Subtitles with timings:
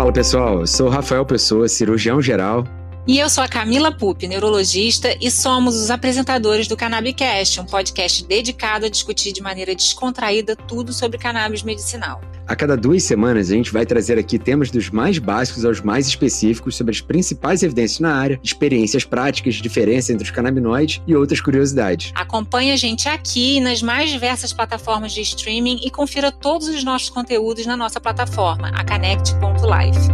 [0.00, 2.64] Fala pessoal, sou Rafael Pessoa, cirurgião geral.
[3.06, 8.24] E eu sou a Camila Pupi, neurologista, e somos os apresentadores do Cannabicast, um podcast
[8.24, 12.18] dedicado a discutir de maneira descontraída tudo sobre cannabis medicinal.
[12.50, 16.08] A cada duas semanas, a gente vai trazer aqui temas dos mais básicos aos mais
[16.08, 21.40] específicos sobre as principais evidências na área, experiências práticas, diferença entre os canabinoides e outras
[21.40, 22.10] curiosidades.
[22.12, 27.08] Acompanhe a gente aqui nas mais diversas plataformas de streaming e confira todos os nossos
[27.08, 30.10] conteúdos na nossa plataforma, a Connect.life.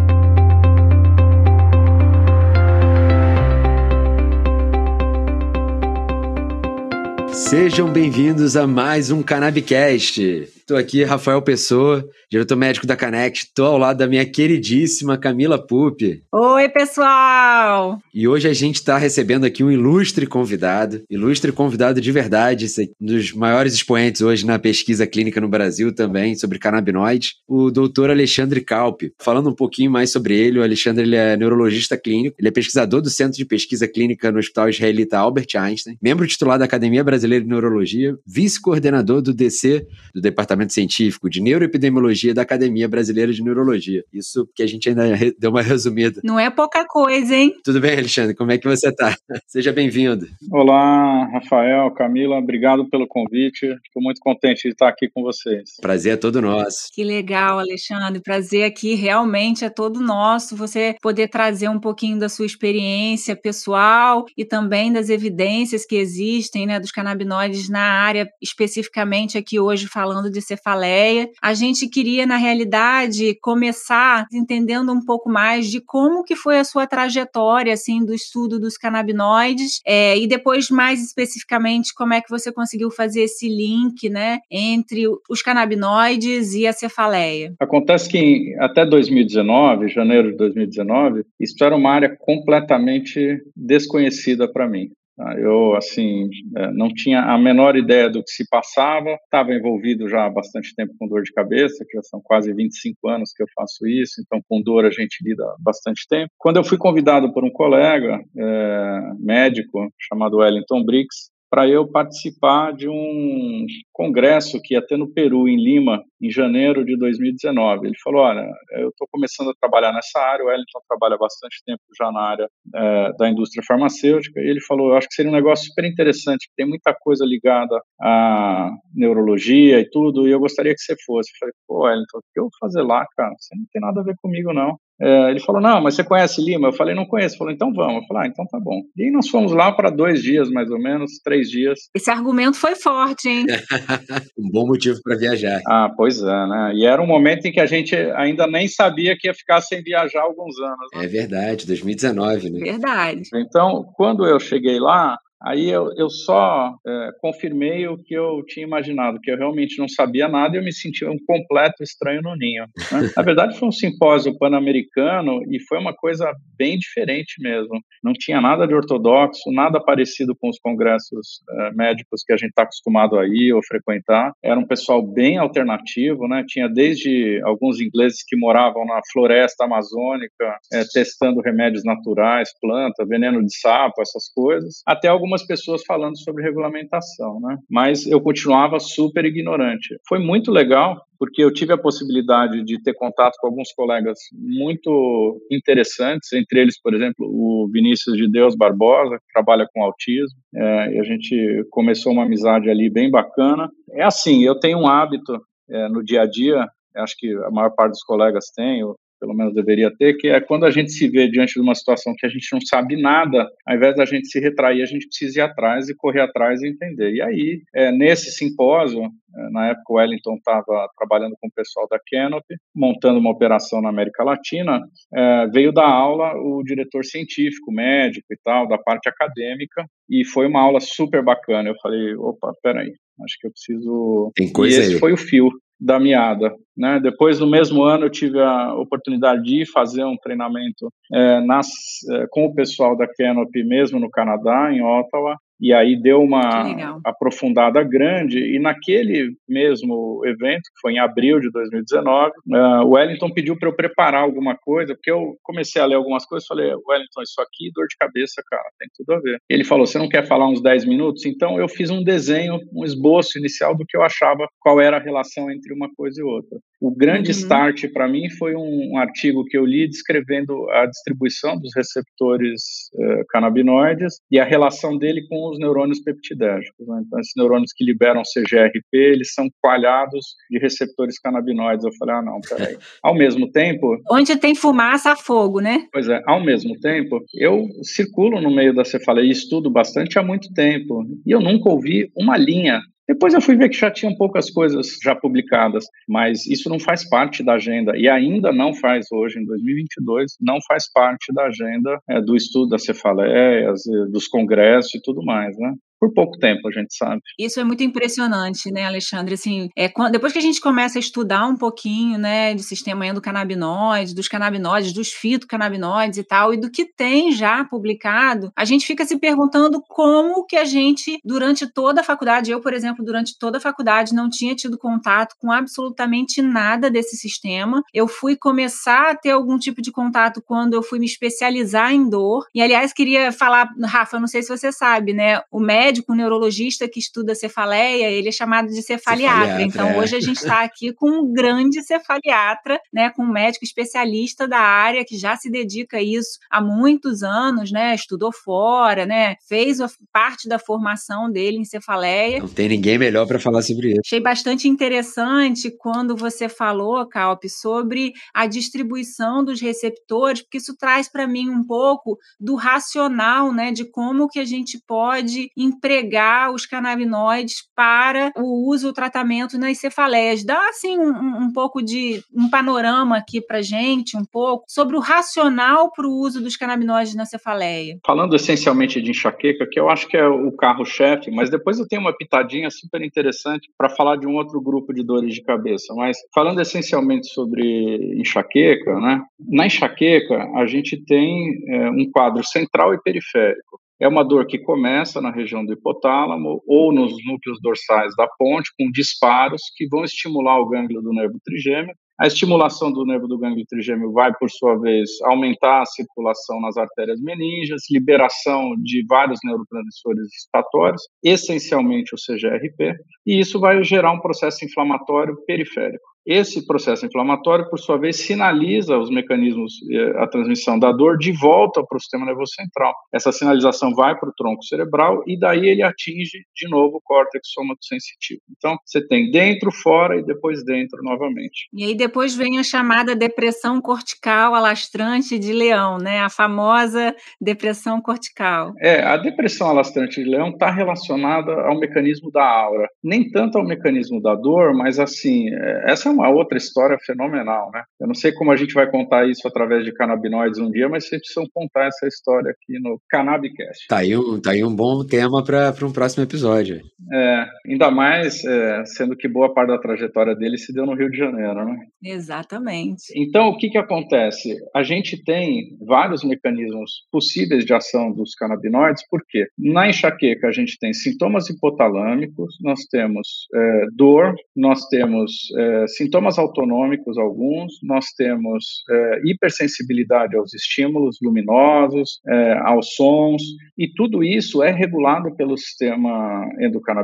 [7.33, 10.56] Sejam bem-vindos a mais um Cannabicast.
[10.67, 13.45] Estou aqui, Rafael Pessoa, diretor médico da Canect.
[13.45, 16.25] Estou ao lado da minha queridíssima Camila Pupi.
[16.33, 18.01] Oi, pessoal!
[18.13, 22.67] E hoje a gente está recebendo aqui um ilustre convidado, ilustre convidado de verdade,
[23.01, 28.11] um dos maiores expoentes hoje na pesquisa clínica no Brasil também, sobre canabinoides, o doutor
[28.11, 29.13] Alexandre Calpe.
[29.21, 33.01] Falando um pouquinho mais sobre ele, o Alexandre ele é neurologista clínico, ele é pesquisador
[33.01, 37.45] do Centro de Pesquisa Clínica no Hospital Israelita Albert Einstein, membro titular da Academia Brasileira
[37.45, 43.43] de Neurologia, vice-coordenador do DC, do Departamento Departamento Científico de Neuroepidemiologia da Academia Brasileira de
[43.43, 44.03] Neurologia.
[44.13, 45.05] Isso porque a gente ainda
[45.39, 46.21] deu uma resumida.
[46.25, 47.55] Não é pouca coisa, hein?
[47.63, 48.35] Tudo bem, Alexandre?
[48.35, 49.15] Como é que você está?
[49.47, 50.27] Seja bem-vindo.
[50.51, 53.67] Olá, Rafael, Camila, obrigado pelo convite.
[53.67, 55.77] Estou muito contente de estar aqui com vocês.
[55.81, 56.89] Prazer é todo nosso.
[56.93, 58.21] Que legal, Alexandre.
[58.21, 60.57] Prazer aqui realmente é todo nosso.
[60.57, 66.67] Você poder trazer um pouquinho da sua experiência pessoal e também das evidências que existem,
[66.67, 71.29] né, dos canabinoides na área, especificamente aqui hoje falando de cefaleia.
[71.43, 76.65] A gente queria, na realidade, começar entendendo um pouco mais de como que foi a
[76.65, 82.31] sua trajetória, assim, do estudo dos canabinoides, é, e depois, mais especificamente, como é que
[82.31, 87.55] você conseguiu fazer esse link, né, entre os canabinoides e a cefaleia.
[87.61, 94.91] Acontece que até 2019, janeiro de 2019, isso era uma área completamente desconhecida para mim.
[95.17, 95.35] Tá?
[95.39, 100.27] Eu, assim, é, não tinha a menor ideia do que se passava, estava envolvido já
[100.27, 103.47] há bastante tempo com dor de cabeça, que já são quase 25 anos que eu
[103.55, 106.31] faço isso, então com dor a gente lida bastante tempo.
[106.39, 112.73] Quando eu fui convidado por um colega é, médico chamado Wellington Briggs, para eu participar
[112.73, 117.87] de um congresso que ia ter no Peru, em Lima, em janeiro de 2019.
[117.87, 121.83] Ele falou: Olha, eu estou começando a trabalhar nessa área, o Wellington trabalha bastante tempo
[121.99, 125.35] já na área é, da indústria farmacêutica, e ele falou: Eu acho que seria um
[125.35, 130.81] negócio super interessante, tem muita coisa ligada à neurologia e tudo, e eu gostaria que
[130.81, 131.31] você fosse.
[131.31, 133.33] Eu falei: Pô, Wellington, o que eu vou fazer lá, cara?
[133.39, 134.77] Você não tem nada a ver comigo, não.
[135.01, 136.69] É, ele falou, não, mas você conhece Lima?
[136.69, 137.35] Eu falei, não conheço.
[137.35, 138.03] Ele falou, então vamos.
[138.03, 138.83] Eu falei, ah, então tá bom.
[138.97, 141.79] E aí nós fomos lá para dois dias, mais ou menos, três dias.
[141.95, 143.47] Esse argumento foi forte, hein?
[144.39, 145.61] um bom motivo para viajar.
[145.67, 146.73] Ah, pois é, né?
[146.75, 149.83] E era um momento em que a gente ainda nem sabia que ia ficar sem
[149.83, 150.89] viajar alguns anos.
[150.95, 151.05] Né?
[151.05, 152.61] É verdade, 2019, né?
[152.61, 153.23] Verdade.
[153.35, 158.67] Então, quando eu cheguei lá, Aí eu, eu só é, confirmei o que eu tinha
[158.67, 162.35] imaginado, que eu realmente não sabia nada e eu me sentia um completo estranho no
[162.35, 162.65] ninho.
[162.93, 163.11] Né?
[163.17, 167.81] Na verdade, foi um simpósio pan-americano e foi uma coisa bem diferente mesmo.
[168.03, 172.51] Não tinha nada de ortodoxo, nada parecido com os congressos é, médicos que a gente
[172.51, 174.33] está acostumado a ir ou frequentar.
[174.43, 176.45] Era um pessoal bem alternativo, né?
[176.47, 183.45] Tinha desde alguns ingleses que moravam na floresta amazônica, é, testando remédios naturais, planta, veneno
[183.45, 187.59] de sapo, essas coisas, até alguns algumas pessoas falando sobre regulamentação, né?
[187.69, 189.99] Mas eu continuava super ignorante.
[190.09, 195.41] Foi muito legal porque eu tive a possibilidade de ter contato com alguns colegas muito
[195.51, 200.95] interessantes, entre eles, por exemplo, o Vinícius de Deus Barbosa, que trabalha com autismo, é,
[200.95, 203.71] e a gente começou uma amizade ali bem bacana.
[203.93, 206.67] É assim, eu tenho um hábito é, no dia a dia,
[206.97, 208.83] acho que a maior parte dos colegas tem,
[209.27, 212.15] pelo menos deveria ter, que é quando a gente se vê diante de uma situação
[212.17, 215.41] que a gente não sabe nada, ao invés da gente se retrair, a gente precisa
[215.41, 217.13] ir atrás e correr atrás e entender.
[217.13, 221.89] E aí, é, nesse simpósio, é, na época o Wellington estava trabalhando com o pessoal
[221.91, 224.81] da Canopy, montando uma operação na América Latina,
[225.13, 230.47] é, veio da aula o diretor científico, médico e tal, da parte acadêmica, e foi
[230.47, 231.69] uma aula super bacana.
[231.69, 232.93] Eu falei, opa, peraí,
[233.25, 234.31] acho que eu preciso...
[234.37, 235.01] Tem coisa e esse aí.
[235.01, 236.55] foi o fio da meada.
[236.77, 237.01] Né?
[237.01, 241.69] Depois, no mesmo ano, eu tive a oportunidade de fazer um treinamento é, nas,
[242.11, 246.99] é, com o pessoal da Canopy, mesmo no Canadá, em Ottawa, e aí deu uma
[247.05, 248.39] aprofundada grande.
[248.39, 253.69] E naquele mesmo evento, que foi em abril de 2019, uh, o Wellington pediu para
[253.69, 257.71] eu preparar alguma coisa, porque eu comecei a ler algumas coisas, falei, Wellington, isso aqui,
[257.75, 259.39] dor de cabeça, cara, tem tudo a ver.
[259.49, 261.25] Ele falou, você não quer falar uns 10 minutos?
[261.25, 265.01] Então eu fiz um desenho, um esboço inicial do que eu achava qual era a
[265.01, 266.59] relação entre uma coisa e outra.
[266.81, 267.39] O grande uhum.
[267.39, 272.91] start para mim foi um, um, artigo que eu li descrevendo a distribuição dos receptores
[272.95, 276.87] uh, canabinoides e a relação dele com os neurônios peptidérgicos.
[276.87, 277.03] Né?
[277.07, 281.85] Então, esses neurônios que liberam CGRP, eles são coalhados de receptores canabinoides.
[281.85, 282.77] Eu falei, ah, não, peraí.
[283.03, 283.97] Ao mesmo tempo...
[284.11, 285.87] Onde tem fumaça, há fogo, né?
[285.93, 290.23] Pois é, ao mesmo tempo, eu circulo no meio da cefaleia e estudo bastante há
[290.23, 294.17] muito tempo, e eu nunca ouvi uma linha depois eu fui ver que já tinham
[294.17, 299.07] poucas coisas já publicadas, mas isso não faz parte da agenda e ainda não faz
[299.13, 304.95] hoje, em 2022, não faz parte da agenda é, do estudo das cefaleias, dos congressos
[304.95, 305.75] e tudo mais, né?
[305.99, 307.21] Por pouco tempo, a gente sabe.
[307.39, 309.35] Isso é muito impressionante, né, Alexandre?
[309.35, 313.07] Assim, é, quando, depois que a gente começa a estudar um pouquinho, né, do sistema
[313.07, 318.87] endocannabinoide, dos canabinoides, dos fitocannabinoides e tal, e do que tem já publicado, a gente
[318.87, 323.39] fica se perguntando como que a gente, durante toda a faculdade, eu, por exemplo, durante
[323.39, 327.83] toda a faculdade, não tinha tido contato com absolutamente nada desse sistema.
[327.93, 332.09] Eu fui começar a ter algum tipo de contato quando eu fui me especializar em
[332.09, 332.47] dor.
[332.55, 336.89] E, aliás, queria falar, Rafa, não sei se você sabe, né, o médico médico neurologista
[336.89, 339.47] que estuda cefaleia, ele é chamado de cefaliatra.
[339.47, 339.99] cefaliatra então, é.
[339.99, 344.59] hoje a gente está aqui com um grande cefaliatra, né, com um médico especialista da
[344.59, 349.79] área que já se dedica a isso há muitos anos, né, estudou fora, né, fez
[350.13, 352.41] parte da formação dele em cefaleia.
[352.41, 354.01] Não tem ninguém melhor para falar sobre isso.
[354.05, 361.09] Achei bastante interessante quando você falou, Calp, sobre a distribuição dos receptores, porque isso traz
[361.09, 366.67] para mim um pouco do racional, né, de como que a gente pode empregar os
[366.67, 370.45] canabinoides para o uso, o tratamento nas cefaleias.
[370.45, 375.01] Dá, assim, um, um pouco de um panorama aqui para gente, um pouco, sobre o
[375.01, 377.99] racional para o uso dos canabinoides na cefaleia.
[378.05, 382.03] Falando essencialmente de enxaqueca, que eu acho que é o carro-chefe, mas depois eu tenho
[382.03, 385.95] uma pitadinha super interessante para falar de um outro grupo de dores de cabeça.
[385.95, 389.23] Mas falando essencialmente sobre enxaqueca, né?
[389.39, 393.81] Na enxaqueca, a gente tem é, um quadro central e periférico.
[393.99, 398.71] É uma dor que começa na região do hipotálamo ou nos núcleos dorsais da ponte,
[398.79, 401.95] com disparos que vão estimular o gânglio do nervo trigêmeo.
[402.21, 406.77] A estimulação do nervo do gânglio trigêmeo vai, por sua vez, aumentar a circulação nas
[406.77, 412.95] artérias meníngeas, liberação de vários neurotransmissores excitatórios, essencialmente o CGRP,
[413.27, 416.16] e isso vai gerar um processo inflamatório periférico.
[416.27, 421.31] Esse processo inflamatório, por sua vez, sinaliza os mecanismos, eh, a transmissão da dor de
[421.31, 422.93] volta para o sistema nervoso central.
[423.15, 427.49] Essa sinalização vai para o tronco cerebral e daí ele atinge de novo o córtex
[427.53, 428.41] somatosensitivo.
[428.57, 431.69] Então, você tem dentro, fora e depois dentro novamente.
[431.73, 436.21] E aí depois vem a chamada depressão cortical alastrante de leão, né?
[436.21, 438.73] A famosa depressão cortical.
[438.81, 442.89] É, a depressão alastrante de leão está relacionada ao mecanismo da aura.
[443.03, 447.71] Nem tanto ao mecanismo da dor, mas assim, é, essa é uma outra história fenomenal,
[447.73, 447.83] né?
[448.01, 451.07] Eu não sei como a gente vai contar isso através de canabinoides um dia, mas
[451.07, 453.87] vocês precisam contar essa história aqui no Cannabicast.
[453.89, 456.81] Tá aí um, tá aí um bom tema para um próximo episódio.
[457.13, 461.11] É, ainda mais é, sendo que boa parte da trajetória dele se deu no Rio
[461.11, 461.79] de Janeiro, né?
[462.03, 463.05] Exatamente.
[463.15, 464.57] Então, o que que acontece?
[464.75, 469.47] A gente tem vários mecanismos possíveis de ação dos canabinoides, por quê?
[469.59, 476.39] Na enxaqueca a gente tem sintomas hipotalâmicos, nós temos é, dor, nós temos é, sintomas
[476.39, 483.43] autonômicos, alguns, nós temos é, hipersensibilidade aos estímulos luminosos, é, aos sons,
[483.79, 486.96] e tudo isso é regulado pelo sistema endocannabinoide.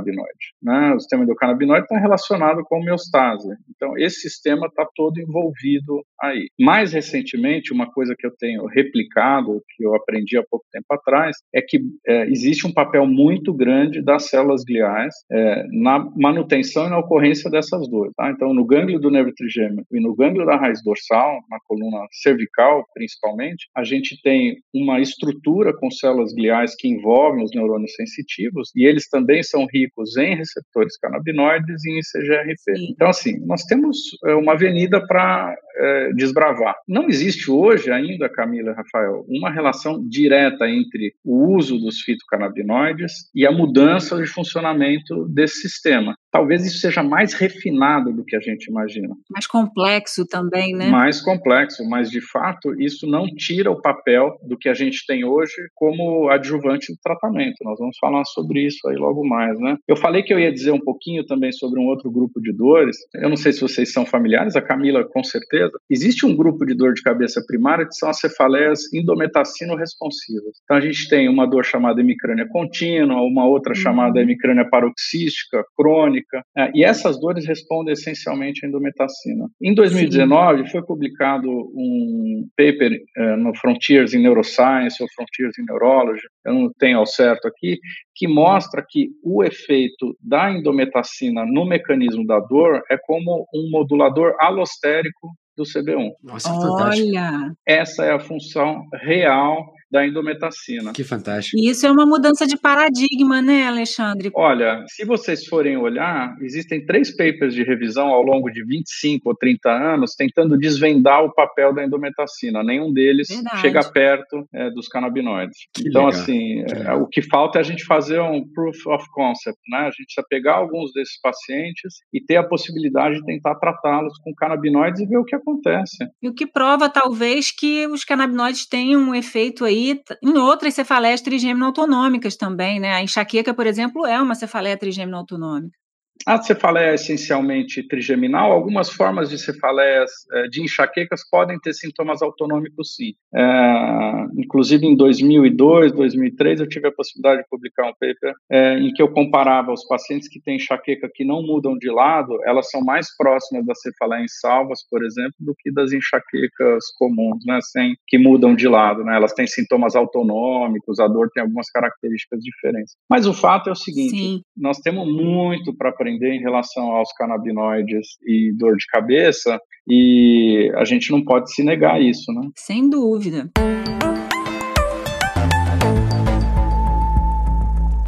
[0.62, 0.94] Né?
[0.94, 3.48] O sistema endocannabinoide está relacionado com homeostase.
[3.74, 6.48] Então, esse sistema está todo envolvido aí.
[6.58, 11.36] Mais recentemente, uma coisa que eu tenho replicado, que eu aprendi há pouco tempo atrás,
[11.54, 16.90] é que é, existe um papel muito grande das células gliais é, na manutenção e
[16.90, 18.12] na ocorrência dessas dores.
[18.16, 18.30] Tá?
[18.30, 22.84] Então, no gânglio do nervo trigêmeo e no gânglio da raiz dorsal, na coluna cervical
[22.94, 28.86] principalmente, a gente tem uma estrutura com células gliais que envolvem os neurônios sensitivos e
[28.86, 29.66] eles também são
[30.18, 32.76] em receptores canabinoides e em CGRP.
[32.76, 32.86] Sim.
[32.90, 33.96] Então, assim, nós temos
[34.26, 36.74] é, uma avenida para é, desbravar.
[36.86, 43.30] Não existe hoje ainda, Camila e Rafael, uma relação direta entre o uso dos fitocannabinoides
[43.34, 46.14] e a mudança de funcionamento desse sistema.
[46.30, 49.14] Talvez isso seja mais refinado do que a gente imagina imagina.
[49.30, 50.88] Mais complexo também, né?
[50.88, 55.24] Mais complexo, mas de fato isso não tira o papel do que a gente tem
[55.24, 57.56] hoje como adjuvante do tratamento.
[57.62, 59.71] Nós vamos falar sobre isso aí logo mais, né?
[59.86, 62.96] Eu falei que eu ia dizer um pouquinho também sobre um outro grupo de dores.
[63.14, 65.72] Eu não sei se vocês são familiares, a Camila com certeza.
[65.90, 70.60] Existe um grupo de dor de cabeça primária que são as cefaleias indometacino responsivas.
[70.64, 74.22] Então a gente tem uma dor chamada hemicrânia contínua, uma outra chamada uhum.
[74.22, 79.48] hemicrânia paroxística, crônica, é, e essas dores respondem essencialmente à endometacina.
[79.60, 80.70] Em 2019 Sim.
[80.70, 86.70] foi publicado um paper uh, no Frontiers in Neuroscience ou Frontiers in Neurology, eu não
[86.78, 87.78] tenho ao certo aqui,
[88.14, 94.34] que mostra que o efeito da indometacina no mecanismo da dor é como um modulador
[94.40, 96.10] alostérico do CB1.
[96.22, 97.52] Nossa, Olha!
[97.66, 100.92] Essa é a função real da endometacina.
[100.94, 101.58] Que fantástico.
[101.58, 104.30] E isso é uma mudança de paradigma, né, Alexandre?
[104.34, 109.36] Olha, se vocês forem olhar, existem três papers de revisão ao longo de 25 ou
[109.36, 112.64] 30 anos tentando desvendar o papel da endometacina.
[112.64, 113.60] Nenhum deles Verdade.
[113.60, 115.58] chega perto é, dos canabinoides.
[115.74, 116.22] Que então, legal.
[116.22, 119.80] assim, é, o que falta é a gente fazer um proof of concept, né?
[119.80, 124.32] A gente precisa pegar alguns desses pacientes e ter a possibilidade de tentar tratá-los com
[124.34, 126.08] canabinoides e ver o que acontece.
[126.22, 129.81] E o que prova, talvez, que os canabinoides têm um efeito aí
[130.22, 132.94] em outras cefaleias trigêmino autonômicas também, né?
[132.94, 135.76] A enxaqueca, por exemplo, é uma cefaleia trigêmino autonômica.
[136.26, 138.52] A cefaleia é essencialmente trigeminal.
[138.52, 143.14] Algumas formas de cefaleias é, de enxaquecas podem ter sintomas autonômicos, sim.
[143.34, 148.92] É, inclusive, em 2002, 2003, eu tive a possibilidade de publicar um paper é, em
[148.92, 152.80] que eu comparava os pacientes que têm enxaqueca que não mudam de lado, elas são
[152.82, 157.96] mais próximas da cefaleia em salvas, por exemplo, do que das enxaquecas comuns, né, sem,
[158.06, 159.02] que mudam de lado.
[159.02, 162.94] Né, elas têm sintomas autonômicos, a dor tem algumas características diferentes.
[163.10, 164.42] Mas o fato é o seguinte: sim.
[164.56, 170.70] nós temos muito para aprender aprender em relação aos canabinoides e dor de cabeça, e
[170.76, 172.48] a gente não pode se negar isso, né?
[172.54, 173.50] Sem dúvida.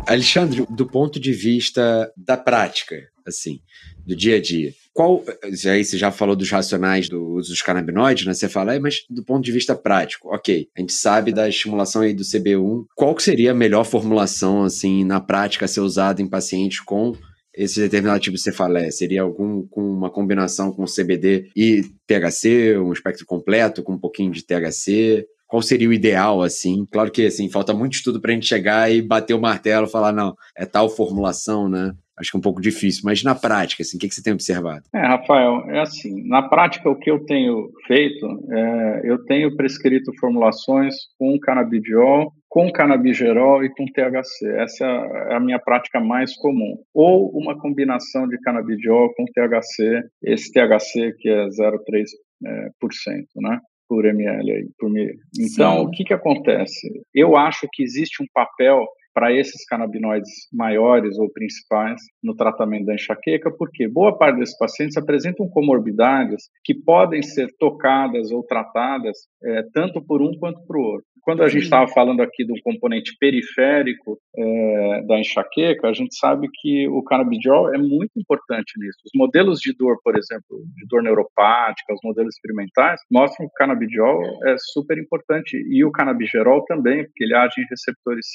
[0.07, 2.97] Alexandre, do ponto de vista da prática,
[3.27, 3.61] assim,
[4.07, 5.25] do dia a dia, qual.
[5.43, 8.35] Aí você já falou dos racionais do uso dos canabinoides, né?
[8.35, 12.03] Você fala, é, mas do ponto de vista prático, ok, a gente sabe da estimulação
[12.03, 16.21] aí do CB1, qual que seria a melhor formulação, assim, na prática a ser usada
[16.21, 17.15] em pacientes com
[17.57, 18.91] esse determinado tipo de cefaleia?
[18.91, 24.33] Seria algum com uma combinação com CBD e THC, um espectro completo com um pouquinho
[24.33, 25.27] de THC?
[25.47, 26.85] Qual seria o ideal, assim?
[26.91, 29.91] Claro que, assim, falta muito estudo para a gente chegar e bater o martelo e
[29.91, 31.93] falar, não, é tal formulação, né?
[32.19, 34.33] Acho que é um pouco difícil, mas na prática, assim, o que, que você tem
[34.33, 34.85] observado?
[34.95, 40.13] É, Rafael, é assim, na prática o que eu tenho feito, é, eu tenho prescrito
[40.21, 44.47] formulações com canabidiol, com canabigerol e com THC.
[44.59, 46.79] Essa é a minha prática mais comum.
[46.95, 52.05] Ou uma combinação de canabidiol com THC, esse THC que é 0,3%,
[52.47, 53.59] é, por cento, né?
[53.89, 55.11] por ml aí, por mil.
[55.37, 55.87] Então, Sim.
[55.87, 56.89] o que que acontece?
[57.13, 62.95] Eu acho que existe um papel para esses canabinoides maiores ou principais no tratamento da
[62.95, 69.63] enxaqueca, porque boa parte desses pacientes apresentam comorbidades que podem ser tocadas ou tratadas é,
[69.73, 71.07] tanto por um quanto por outro.
[71.25, 76.49] Quando a gente estava falando aqui do componente periférico é, da enxaqueca, a gente sabe
[76.53, 78.99] que o canabidiol é muito importante nisso.
[79.07, 83.57] Os modelos de dor, por exemplo, de dor neuropática, os modelos experimentais, mostram que o
[83.57, 88.27] canabidiol é super importante e o canabigerol também, porque ele age em receptores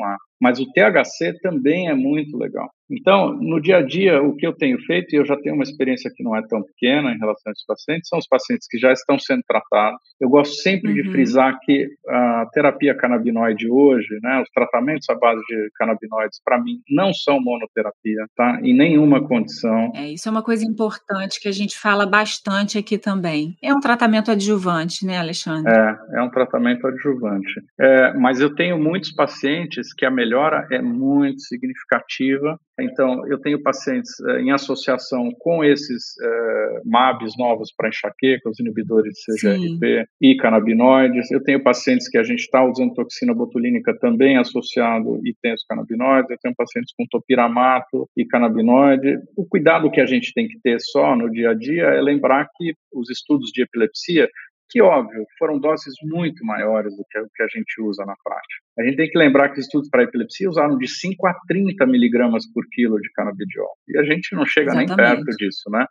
[0.00, 2.68] somewhere Mas o THC também é muito legal.
[2.90, 5.62] Então, no dia a dia, o que eu tenho feito, e eu já tenho uma
[5.62, 8.78] experiência que não é tão pequena em relação a esses pacientes, são os pacientes que
[8.78, 10.00] já estão sendo tratados.
[10.20, 10.96] Eu gosto sempre uhum.
[10.96, 16.60] de frisar que a terapia canabinoide hoje, né, os tratamentos à base de canabinoides, para
[16.60, 18.58] mim, não são monoterapia, tá?
[18.62, 19.92] Em nenhuma condição.
[19.94, 23.56] É, isso é uma coisa importante que a gente fala bastante aqui também.
[23.62, 25.72] É um tratamento adjuvante, né, Alexandre?
[25.72, 27.60] É, é um tratamento adjuvante.
[27.80, 33.62] É, mas eu tenho muitos pacientes que a melhora é muito significativa então, eu tenho
[33.62, 40.00] pacientes eh, em associação com esses eh, MABs novos para enxaqueca, os inibidores de CGRP
[40.00, 40.04] Sim.
[40.20, 41.30] e canabinoides.
[41.30, 45.64] Eu tenho pacientes que a gente está usando toxina botulínica também associado e tem os
[45.64, 46.30] canabinoides.
[46.30, 49.18] Eu tenho pacientes com topiramato e canabinoide.
[49.36, 52.48] O cuidado que a gente tem que ter só no dia a dia é lembrar
[52.56, 54.28] que os estudos de epilepsia
[54.70, 58.62] que, óbvio, foram doses muito maiores do que o que a gente usa na prática.
[58.78, 61.84] A gente tem que lembrar que os estudos para epilepsia usaram de 5 a 30
[61.86, 63.68] miligramas por quilo de canabidiol.
[63.88, 64.88] E a gente não chega Exatamente.
[64.88, 65.84] nem perto disso, né?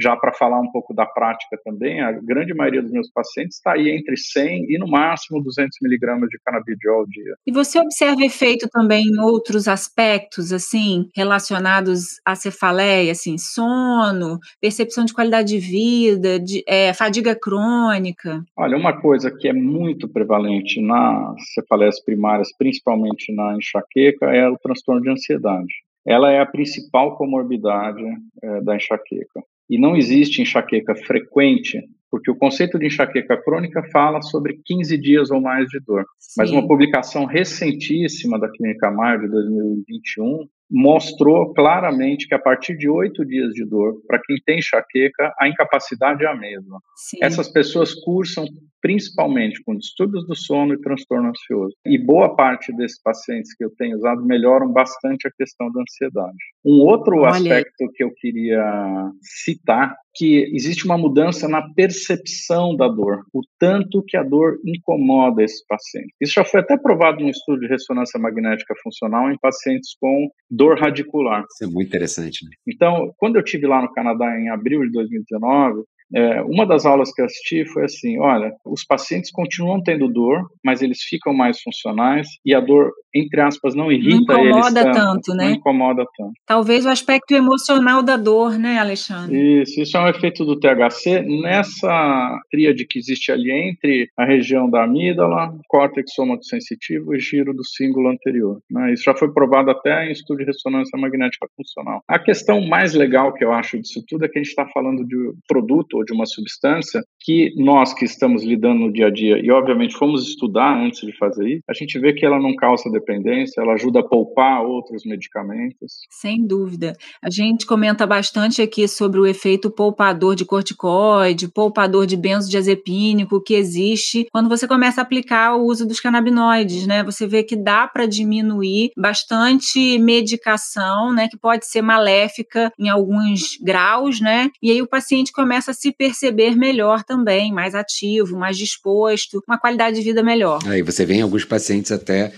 [0.00, 3.72] Já para falar um pouco da prática também, a grande maioria dos meus pacientes está
[3.72, 7.34] aí entre 100 e no máximo 200 miligramas de canabidiol ao dia.
[7.46, 15.04] E você observa efeito também em outros aspectos, assim, relacionados à cefaleia, assim, sono, percepção
[15.04, 18.42] de qualidade de vida, de, é, fadiga crônica?
[18.56, 24.58] Olha, uma coisa que é muito prevalente nas cefaleias primárias, principalmente na enxaqueca, é o
[24.58, 25.72] transtorno de ansiedade.
[26.06, 28.02] Ela é a principal comorbidade
[28.42, 29.42] é, da enxaqueca.
[29.70, 35.30] E não existe enxaqueca frequente, porque o conceito de enxaqueca crônica fala sobre 15 dias
[35.30, 36.04] ou mais de dor.
[36.18, 36.34] Sim.
[36.38, 42.88] Mas uma publicação recentíssima da Clínica Maio de 2021 mostrou claramente que a partir de
[42.88, 46.80] oito dias de dor, para quem tem enxaqueca, a incapacidade é a mesma.
[46.96, 47.18] Sim.
[47.22, 48.44] Essas pessoas cursam
[48.80, 51.74] principalmente com distúrbios do sono e transtorno ansioso.
[51.86, 56.36] E boa parte desses pacientes que eu tenho usado melhoram bastante a questão da ansiedade.
[56.64, 57.30] Um outro Olha.
[57.30, 64.02] aspecto que eu queria citar que existe uma mudança na percepção da dor, o tanto
[64.06, 66.12] que a dor incomoda esse paciente.
[66.20, 70.78] Isso já foi até provado num estudo de ressonância magnética funcional em pacientes com dor
[70.78, 71.44] radicular.
[71.52, 72.44] Isso é muito interessante.
[72.44, 72.50] Né?
[72.66, 75.84] Então, quando eu tive lá no Canadá em abril de 2019,
[76.14, 80.42] é, uma das aulas que eu assisti foi assim: olha, os pacientes continuam tendo dor,
[80.64, 84.96] mas eles ficam mais funcionais e a dor, entre aspas, não irrita não incomoda eles
[84.96, 85.44] tanto, né?
[85.44, 86.32] Não incomoda tanto.
[86.46, 89.62] Talvez o aspecto emocional da dor, né, Alexandre?
[89.62, 94.68] Isso, isso é um efeito do THC nessa tríade que existe ali entre a região
[94.68, 98.60] da amígdala, córtex somatosensitivo e giro do símbolo anterior.
[98.70, 98.92] Né?
[98.92, 102.02] Isso já foi provado até em estudo de ressonância magnética funcional.
[102.08, 105.04] A questão mais legal que eu acho disso tudo é que a gente está falando
[105.04, 109.38] de produto ou de uma substância que nós que estamos lidando no dia a dia
[109.38, 112.90] e obviamente fomos estudar antes de fazer isso, a gente vê que ela não causa
[112.90, 116.00] dependência, ela ajuda a poupar outros medicamentos.
[116.10, 116.94] Sem dúvida.
[117.22, 123.54] A gente comenta bastante aqui sobre o efeito poupador de corticoide, poupador de benzodiazepínico que
[123.54, 127.04] existe quando você começa a aplicar o uso dos canabinoides, né?
[127.04, 133.58] Você vê que dá para diminuir bastante medicação, né, que pode ser maléfica em alguns
[133.62, 134.50] graus, né?
[134.62, 139.58] E aí o paciente começa a se perceber melhor também, mais ativo, mais disposto, uma
[139.58, 140.58] qualidade de vida melhor.
[140.66, 142.32] Aí você vê em alguns pacientes até,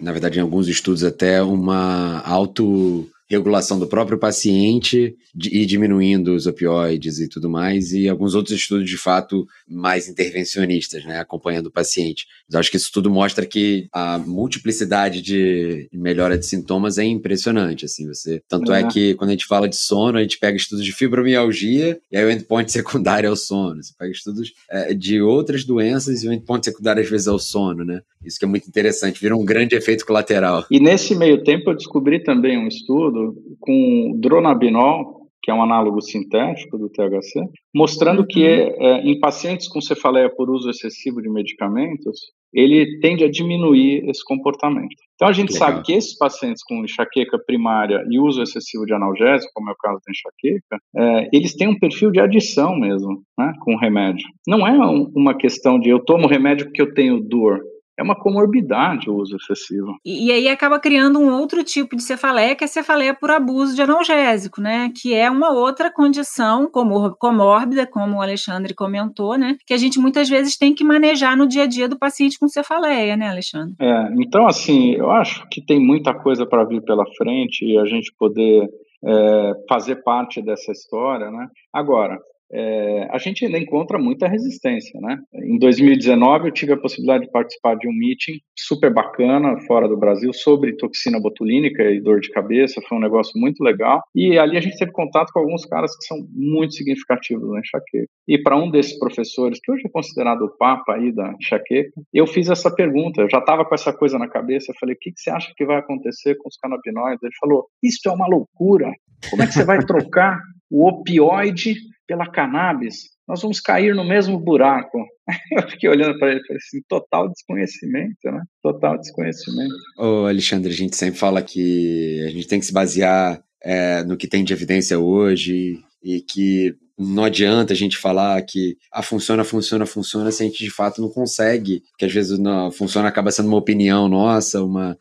[0.00, 5.14] na verdade em alguns estudos até uma auto regulação do próprio paciente
[5.50, 11.04] e diminuindo os opioides e tudo mais, e alguns outros estudos de fato mais intervencionistas,
[11.04, 12.26] né, acompanhando o paciente.
[12.48, 17.84] Mas acho que isso tudo mostra que a multiplicidade de melhora de sintomas é impressionante,
[17.84, 18.80] assim, você, tanto é.
[18.80, 22.16] é que quando a gente fala de sono, a gente pega estudos de fibromialgia e
[22.16, 26.28] aí o endpoint secundário é o sono, você pega estudos é, de outras doenças e
[26.28, 29.36] o endpoint secundário às vezes é o sono, né, isso que é muito interessante, vira
[29.36, 30.66] um grande efeito colateral.
[30.68, 33.19] E nesse meio tempo eu descobri também um estudo
[33.58, 37.40] com dronabinol, que é um análogo sintético do THC,
[37.74, 38.26] mostrando uhum.
[38.28, 42.20] que é, em pacientes com cefaleia por uso excessivo de medicamentos,
[42.52, 44.94] ele tende a diminuir esse comportamento.
[45.14, 45.68] Então a gente Legal.
[45.68, 49.76] sabe que esses pacientes com enxaqueca primária e uso excessivo de analgésico, como é o
[49.76, 54.26] caso da enxaqueca, é, eles têm um perfil de adição mesmo, né, com o remédio.
[54.46, 57.60] Não é um, uma questão de eu tomo remédio porque eu tenho dor
[58.00, 59.94] é uma comorbidade o uso excessivo.
[60.02, 63.30] E, e, aí acaba criando um outro tipo de cefaleia, que é a cefaleia por
[63.30, 64.90] abuso de analgésico, né?
[65.00, 69.56] Que é uma outra condição comor comórbida, como o Alexandre comentou, né?
[69.66, 72.48] Que a gente muitas vezes tem que manejar no dia a dia do paciente com
[72.48, 73.74] cefaleia, né, Alexandre?
[73.78, 77.84] É, então assim, eu acho que tem muita coisa para vir pela frente e a
[77.84, 78.66] gente poder
[79.04, 81.48] é, fazer parte dessa história, né?
[81.70, 82.18] Agora,
[82.52, 85.18] é, a gente ainda encontra muita resistência, né?
[85.34, 89.96] Em 2019 eu tive a possibilidade de participar de um meeting super bacana fora do
[89.96, 94.02] Brasil sobre toxina botulínica e dor de cabeça, foi um negócio muito legal.
[94.14, 98.06] E ali a gente teve contato com alguns caras que são muito significativos na enxaqueca.
[98.26, 102.26] E para um desses professores, que hoje é considerado o papa aí da enxaqueca, eu
[102.26, 105.12] fiz essa pergunta, eu já estava com essa coisa na cabeça, eu falei, o que,
[105.12, 107.22] que você acha que vai acontecer com os canabinoides?
[107.22, 108.90] Ele falou, isso é uma loucura,
[109.30, 111.74] como é que você vai trocar o opioide
[112.06, 114.98] pela cannabis, nós vamos cair no mesmo buraco.
[115.56, 118.42] Eu fiquei olhando para ele e falei assim, total desconhecimento, né?
[118.62, 119.74] Total desconhecimento.
[119.96, 124.16] Ô Alexandre, a gente sempre fala que a gente tem que se basear é, no
[124.16, 129.42] que tem de evidência hoje e que não adianta a gente falar que ah, funciona,
[129.42, 133.30] funciona, funciona, se a gente de fato não consegue, que às vezes não, funciona acaba
[133.30, 134.98] sendo uma opinião nossa, uma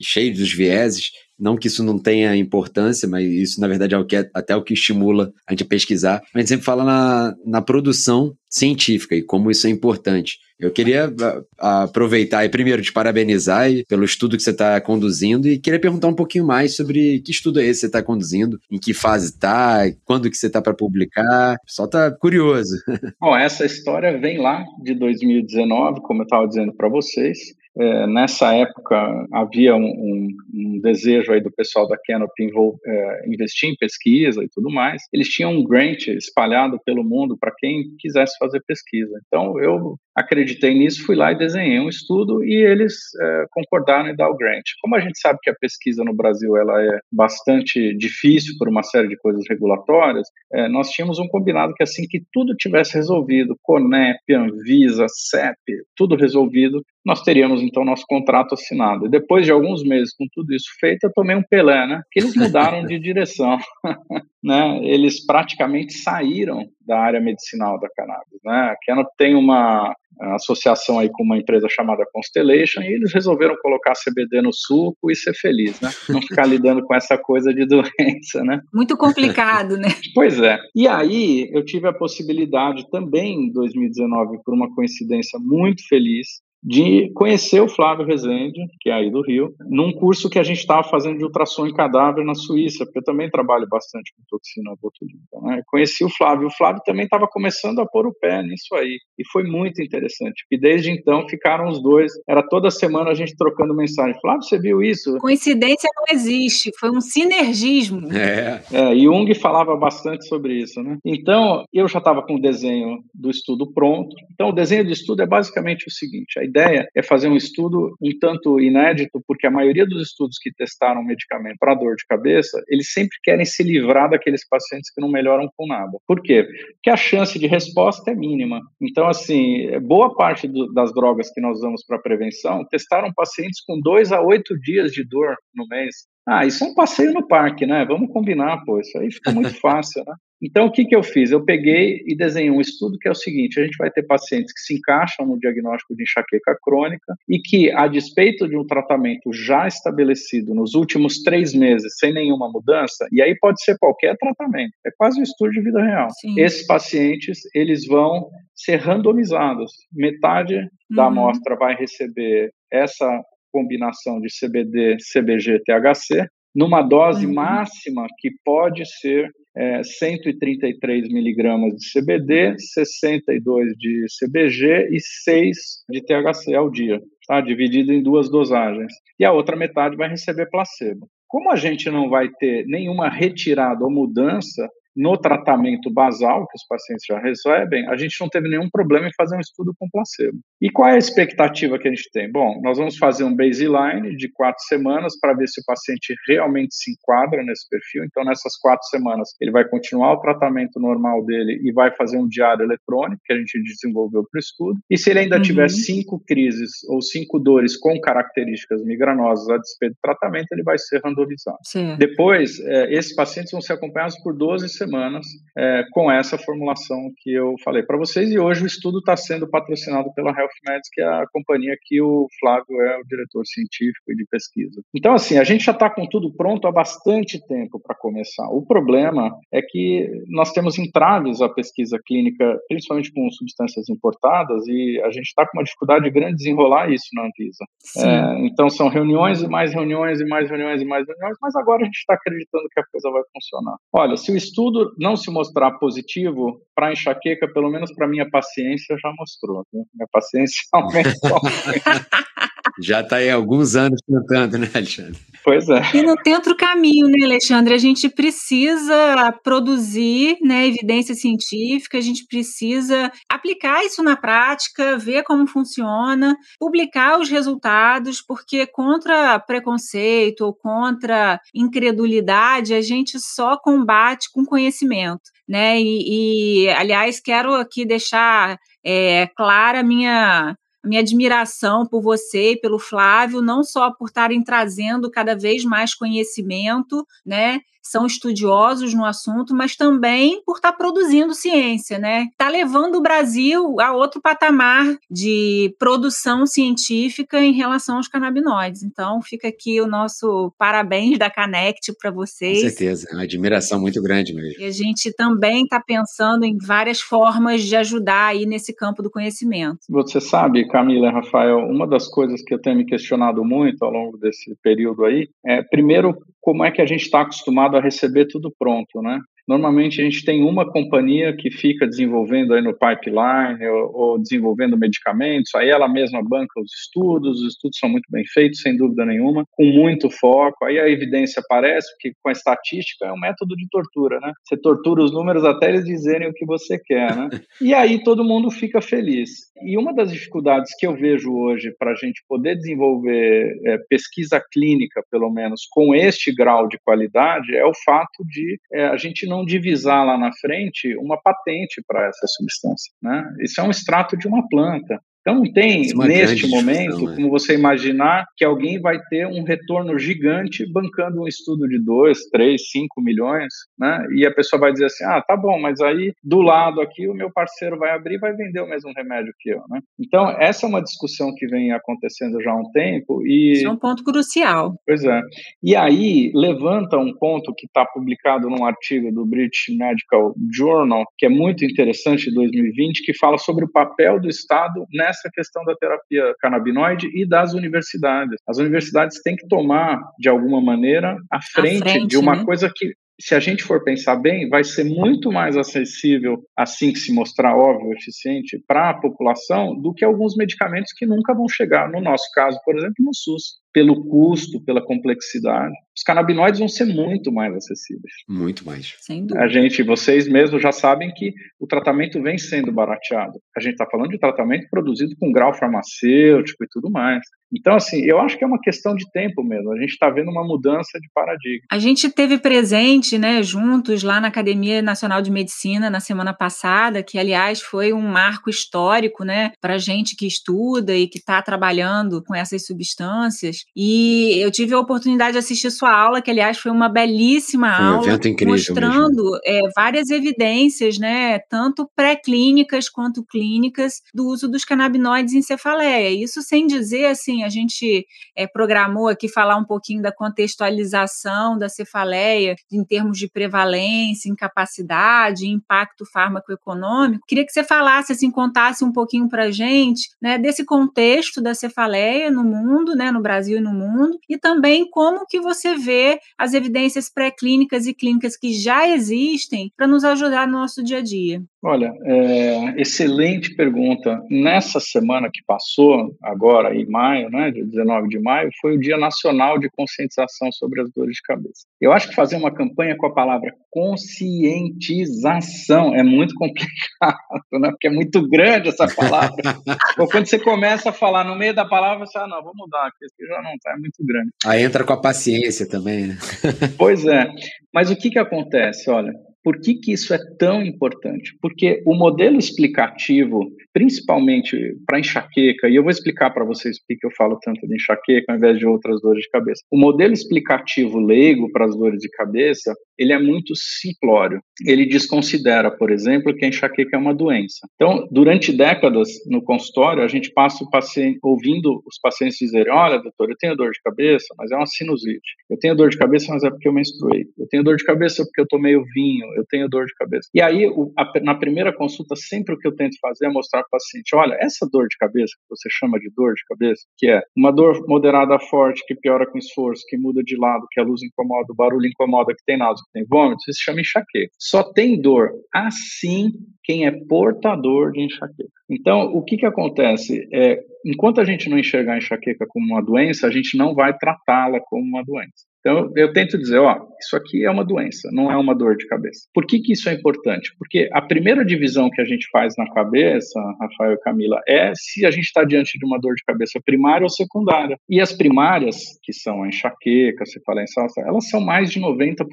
[0.00, 4.04] cheio dos vieses, Não que isso não tenha importância, mas isso, na verdade, é o
[4.04, 6.22] que é, até o que estimula a gente a pesquisar.
[6.34, 10.38] A gente sempre fala na, na produção científica e como isso é importante.
[10.58, 11.12] Eu queria
[11.58, 16.14] aproveitar e primeiro te parabenizar pelo estudo que você está conduzindo e queria perguntar um
[16.14, 19.82] pouquinho mais sobre que estudo é esse que você está conduzindo, em que fase está,
[20.04, 21.58] quando que você está para publicar.
[21.66, 22.74] Só está curioso.
[23.20, 27.38] Bom, essa história vem lá de 2019, como eu estava dizendo para vocês.
[27.78, 32.50] É, nessa época havia um, um, um, desejo aí do pessoal da Canopy
[32.86, 35.02] é, investir em pesquisa e tudo mais.
[35.12, 39.20] Eles tinham um grant espalhado pelo mundo para quem quisesse fazer pesquisa.
[39.26, 44.16] Então eu acreditei nisso, fui lá e desenhei um estudo e eles é, concordaram em
[44.16, 44.64] dar o grant.
[44.80, 48.82] Como a gente sabe que a pesquisa no Brasil ela é bastante difícil por uma
[48.82, 53.58] série de coisas regulatórias, é, nós tínhamos um combinado que assim que tudo tivesse resolvido,
[53.62, 59.06] CONEP, Anvisa, CEP, tudo resolvido, nós teríamos então nosso contrato assinado.
[59.06, 62.02] E depois de alguns meses com tudo isso feito, eu tomei um Pelé, né?
[62.10, 63.58] Que eles mudaram de direção,
[64.42, 64.80] né?
[64.82, 68.70] Eles praticamente saíram da área medicinal da cannabis, né?
[68.70, 69.94] A Canop tem uma
[70.34, 75.16] associação aí com uma empresa chamada Constellation e eles resolveram colocar CBD no suco e
[75.16, 75.90] ser feliz, né?
[76.08, 78.60] Não ficar lidando com essa coisa de doença, né?
[78.72, 79.88] Muito complicado, né?
[80.14, 80.58] Pois é.
[80.74, 87.12] E aí eu tive a possibilidade também em 2019, por uma coincidência muito feliz, de
[87.14, 90.82] conhecer o Flávio Rezende, que é aí do Rio, num curso que a gente estava
[90.82, 95.40] fazendo de ultrassom em cadáver na Suíça, porque eu também trabalho bastante com toxina botulínica.
[95.42, 95.62] Né?
[95.66, 99.22] Conheci o Flávio, o Flávio também estava começando a pôr o pé nisso aí, e
[99.30, 103.72] foi muito interessante, e desde então ficaram os dois, era toda semana a gente trocando
[103.72, 105.18] mensagem, Flávio, você viu isso?
[105.18, 108.08] Coincidência não existe, foi um sinergismo.
[108.12, 108.62] É.
[108.72, 110.98] é Jung falava bastante sobre isso, né?
[111.04, 115.22] Então, eu já estava com o desenho do estudo pronto, então o desenho do estudo
[115.22, 119.50] é basicamente o seguinte, a ideia é fazer um estudo um tanto inédito, porque a
[119.50, 124.08] maioria dos estudos que testaram medicamento para dor de cabeça, eles sempre querem se livrar
[124.08, 125.92] daqueles pacientes que não melhoram com nada.
[126.06, 126.46] Por quê?
[126.74, 128.60] Porque a chance de resposta é mínima.
[128.80, 133.78] Então, assim, boa parte do, das drogas que nós usamos para prevenção testaram pacientes com
[133.80, 135.94] dois a oito dias de dor no mês.
[136.26, 137.84] Ah, isso é um passeio no parque, né?
[137.84, 138.80] Vamos combinar, pô.
[138.80, 140.14] Isso aí fica muito fácil, né?
[140.42, 141.30] Então, o que, que eu fiz?
[141.30, 144.52] Eu peguei e desenhei um estudo que é o seguinte: a gente vai ter pacientes
[144.52, 149.32] que se encaixam no diagnóstico de enxaqueca crônica e que, a despeito de um tratamento
[149.32, 154.72] já estabelecido nos últimos três meses, sem nenhuma mudança, e aí pode ser qualquer tratamento,
[154.86, 156.08] é quase um estudo de vida real.
[156.20, 156.38] Sim.
[156.38, 159.72] Esses pacientes, eles vão ser randomizados.
[159.92, 161.08] Metade da uhum.
[161.08, 167.34] amostra vai receber essa combinação de CBD, CBG, THC, numa dose uhum.
[167.34, 175.56] máxima que pode ser é, 133 miligramas de CBD, 62 de CBG e 6
[175.90, 177.40] de THC ao dia, tá?
[177.40, 178.92] dividido em duas dosagens.
[179.18, 181.08] E a outra metade vai receber placebo.
[181.28, 186.66] Como a gente não vai ter nenhuma retirada ou mudança no tratamento basal que os
[186.66, 190.38] pacientes já recebem, a gente não teve nenhum problema em fazer um estudo com placebo.
[190.60, 192.32] E qual é a expectativa que a gente tem?
[192.32, 196.74] Bom, nós vamos fazer um baseline de quatro semanas para ver se o paciente realmente
[196.74, 198.04] se enquadra nesse perfil.
[198.04, 202.26] Então, nessas quatro semanas, ele vai continuar o tratamento normal dele e vai fazer um
[202.26, 204.80] diário eletrônico que a gente desenvolveu para o estudo.
[204.90, 205.42] E se ele ainda uhum.
[205.42, 210.78] tiver cinco crises ou cinco dores com características migranosas a despeito do tratamento, ele vai
[210.78, 211.58] ser randomizado.
[211.64, 211.96] Sim.
[211.98, 217.10] Depois, é, esses pacientes vão ser acompanhados por 12 semanas semanas é, com essa formulação
[217.18, 218.30] que eu falei para vocês.
[218.30, 222.26] E hoje o estudo está sendo patrocinado pela HealthMeds, que é a companhia que o
[222.38, 224.80] Flávio é o diretor científico e de pesquisa.
[224.94, 228.48] Então, assim, a gente já está com tudo pronto há bastante tempo para começar.
[228.50, 235.00] O problema é que nós temos entraves à pesquisa clínica, principalmente com substâncias importadas, e
[235.04, 237.64] a gente está com uma dificuldade grande de desenrolar isso na Anvisa.
[237.98, 241.82] É, então, são reuniões e mais reuniões e mais reuniões e mais reuniões, mas agora
[241.82, 243.76] a gente está acreditando que a coisa vai funcionar.
[243.92, 248.28] Olha, se o estudo estudo não se mostrar positivo para enxaqueca, pelo menos para minha
[248.28, 249.64] paciência, já mostrou.
[249.72, 249.82] Né?
[249.94, 251.40] Minha paciência aumentou.
[252.82, 255.18] já está aí há alguns anos tentando, né, Alexandre?
[255.46, 255.80] Pois é.
[255.94, 257.72] E não tem outro caminho, né, Alexandre?
[257.72, 265.22] A gente precisa produzir né, evidência científica, a gente precisa aplicar isso na prática, ver
[265.22, 274.28] como funciona, publicar os resultados, porque contra preconceito ou contra incredulidade, a gente só combate
[274.32, 275.30] com conhecimento.
[275.48, 275.80] Né?
[275.80, 280.56] E, e aliás, quero aqui deixar é, clara a minha
[280.86, 285.94] minha admiração por você e pelo Flávio, não só por estarem trazendo cada vez mais
[285.94, 292.28] conhecimento, né, são estudiosos no assunto, mas também por estar tá produzindo ciência, né?
[292.30, 298.82] Está levando o Brasil a outro patamar de produção científica em relação aos canabinoides.
[298.82, 302.62] Então, fica aqui o nosso parabéns da Canect para vocês.
[302.62, 304.60] Com certeza, é uma admiração muito grande mesmo.
[304.60, 309.10] E a gente também está pensando em várias formas de ajudar aí nesse campo do
[309.10, 309.78] conhecimento.
[309.88, 313.90] Você sabe, Camila e Rafael, uma das coisas que eu tenho me questionado muito ao
[313.90, 318.26] longo desse período aí é, primeiro, como é que a gente está acostumado a receber
[318.26, 319.18] tudo pronto, né?
[319.46, 324.76] Normalmente a gente tem uma companhia que fica desenvolvendo aí no pipeline ou, ou, desenvolvendo
[324.76, 329.04] medicamentos, aí ela mesma banca os estudos, os estudos são muito bem feitos, sem dúvida
[329.04, 333.54] nenhuma, com muito foco, aí a evidência aparece, que com a estatística é um método
[333.56, 334.32] de tortura, né?
[334.44, 337.28] Você tortura os números até eles dizerem o que você quer, né?
[337.60, 339.30] E aí todo mundo fica feliz.
[339.62, 344.42] E uma das dificuldades que eu vejo hoje para a gente poder desenvolver é, pesquisa
[344.52, 349.26] clínica, pelo menos, com este grau de qualidade, é o fato de é, a gente
[349.26, 352.92] não não divisar lá na frente uma patente para essa substância.
[353.02, 353.24] Né?
[353.40, 355.00] Isso é um extrato de uma planta.
[355.26, 357.16] Então não tem, é neste momento, né?
[357.16, 362.28] como você imaginar que alguém vai ter um retorno gigante bancando um estudo de 2,
[362.30, 364.06] 3, 5 milhões, né?
[364.14, 367.14] E a pessoa vai dizer assim, ah, tá bom, mas aí do lado aqui o
[367.14, 369.80] meu parceiro vai abrir e vai vender o mesmo remédio que eu, né?
[369.98, 373.54] Então essa é uma discussão que vem acontecendo já há um tempo e...
[373.54, 374.76] Isso é um ponto crucial.
[374.86, 375.20] Pois é.
[375.60, 381.26] E aí levanta um ponto que está publicado num artigo do British Medical Journal, que
[381.26, 385.64] é muito interessante, de 2020, que fala sobre o papel do Estado nessa essa questão
[385.64, 388.40] da terapia canabinoide e das universidades.
[388.46, 392.44] As universidades têm que tomar, de alguma maneira, a frente, frente de uma né?
[392.44, 396.98] coisa que se a gente for pensar bem, vai ser muito mais acessível, assim que
[396.98, 401.90] se mostrar óbvio, eficiente, para a população, do que alguns medicamentos que nunca vão chegar,
[401.90, 405.74] no nosso caso, por exemplo, no SUS pelo custo, pela complexidade.
[405.94, 408.14] Os canabinoides vão ser muito mais acessíveis.
[408.26, 408.94] Muito mais.
[409.00, 409.44] Sem dúvida.
[409.44, 413.38] A gente, vocês mesmos já sabem que o tratamento vem sendo barateado.
[413.54, 417.20] A gente está falando de tratamento produzido com grau farmacêutico e tudo mais.
[417.54, 419.72] Então, assim, eu acho que é uma questão de tempo mesmo.
[419.72, 421.66] A gente está vendo uma mudança de paradigma.
[421.70, 427.02] A gente teve presente, né, juntos lá na Academia Nacional de Medicina na semana passada,
[427.02, 432.22] que aliás foi um marco histórico, né, para gente que estuda e que está trabalhando
[432.24, 433.65] com essas substâncias.
[433.74, 437.84] E eu tive a oportunidade de assistir sua aula, que aliás foi uma belíssima foi
[437.84, 445.34] um aula, mostrando é, várias evidências, né, tanto pré-clínicas quanto clínicas, do uso dos canabinoides
[445.34, 446.10] em cefaleia.
[446.10, 451.68] Isso sem dizer, assim, a gente é, programou aqui falar um pouquinho da contextualização da
[451.68, 457.24] cefaleia em termos de prevalência, incapacidade, impacto farmacoeconômico.
[457.26, 462.30] Queria que você falasse, assim, contasse um pouquinho para gente, né, desse contexto da cefaleia
[462.30, 466.20] no mundo, né, no Brasil Brasil e no mundo, e também como que você vê
[466.38, 471.02] as evidências pré-clínicas e clínicas que já existem para nos ajudar no nosso dia a
[471.02, 471.42] dia.
[471.62, 474.22] Olha, é, excelente pergunta.
[474.30, 478.96] Nessa semana que passou, agora em maio, né, dia 19 de maio, foi o Dia
[478.96, 481.66] Nacional de Conscientização sobre as Dores de Cabeça.
[481.80, 487.18] Eu acho que fazer uma campanha com a palavra conscientização é muito complicado,
[487.54, 489.34] né, porque é muito grande essa palavra.
[489.98, 492.92] Ou quando você começa a falar no meio da palavra, você, ah, não, vou mudar,
[492.92, 494.30] porque já não está, é muito grande.
[494.44, 496.18] Aí entra com a paciência também, né?
[496.78, 497.28] pois é.
[497.72, 498.90] Mas o que, que acontece?
[498.90, 499.12] Olha,
[499.46, 501.36] por que, que isso é tão importante?
[501.40, 507.06] Porque o modelo explicativo, principalmente para enxaqueca, e eu vou explicar para vocês por que
[507.06, 509.62] eu falo tanto de enxaqueca ao invés de outras dores de cabeça.
[509.70, 514.40] O modelo explicativo leigo para as dores de cabeça, ele é muito simplório.
[514.64, 517.66] Ele desconsidera, por exemplo, que a enxaqueca é uma doença.
[517.74, 522.98] Então, durante décadas no consultório, a gente passa o paciente ouvindo os pacientes dizerem: "Olha,
[522.98, 525.36] doutor, eu tenho dor de cabeça, mas é uma sinusite.
[525.50, 527.26] Eu tenho dor de cabeça, mas é porque eu menstruei.
[527.38, 530.28] Eu tenho dor de cabeça porque eu tomei o vinho eu tenho dor de cabeça.
[530.34, 533.60] E aí, o, a, na primeira consulta, sempre o que eu tento fazer é mostrar
[533.60, 536.82] para o paciente: olha, essa dor de cabeça, que você chama de dor de cabeça,
[536.96, 540.80] que é uma dor moderada forte, que piora com esforço, que muda de lado, que
[540.80, 544.32] a luz incomoda, o barulho incomoda, que tem náusea, tem vômito, isso se chama enxaqueca.
[544.38, 546.30] Só tem dor assim
[546.64, 548.50] quem é portador de enxaqueca.
[548.68, 550.26] Então, o que, que acontece?
[550.32, 553.96] É, enquanto a gente não enxergar a enxaqueca como uma doença, a gente não vai
[553.96, 555.46] tratá-la como uma doença.
[555.66, 558.86] Então, eu tento dizer, ó, isso aqui é uma doença, não é uma dor de
[558.86, 559.22] cabeça.
[559.34, 560.52] Por que, que isso é importante?
[560.56, 565.04] Porque a primeira divisão que a gente faz na cabeça, Rafael e Camila, é se
[565.04, 567.76] a gente está diante de uma dor de cabeça primária ou secundária.
[567.90, 570.66] E as primárias, que são a enxaqueca, a cefaleia
[570.98, 572.24] elas são mais de 90%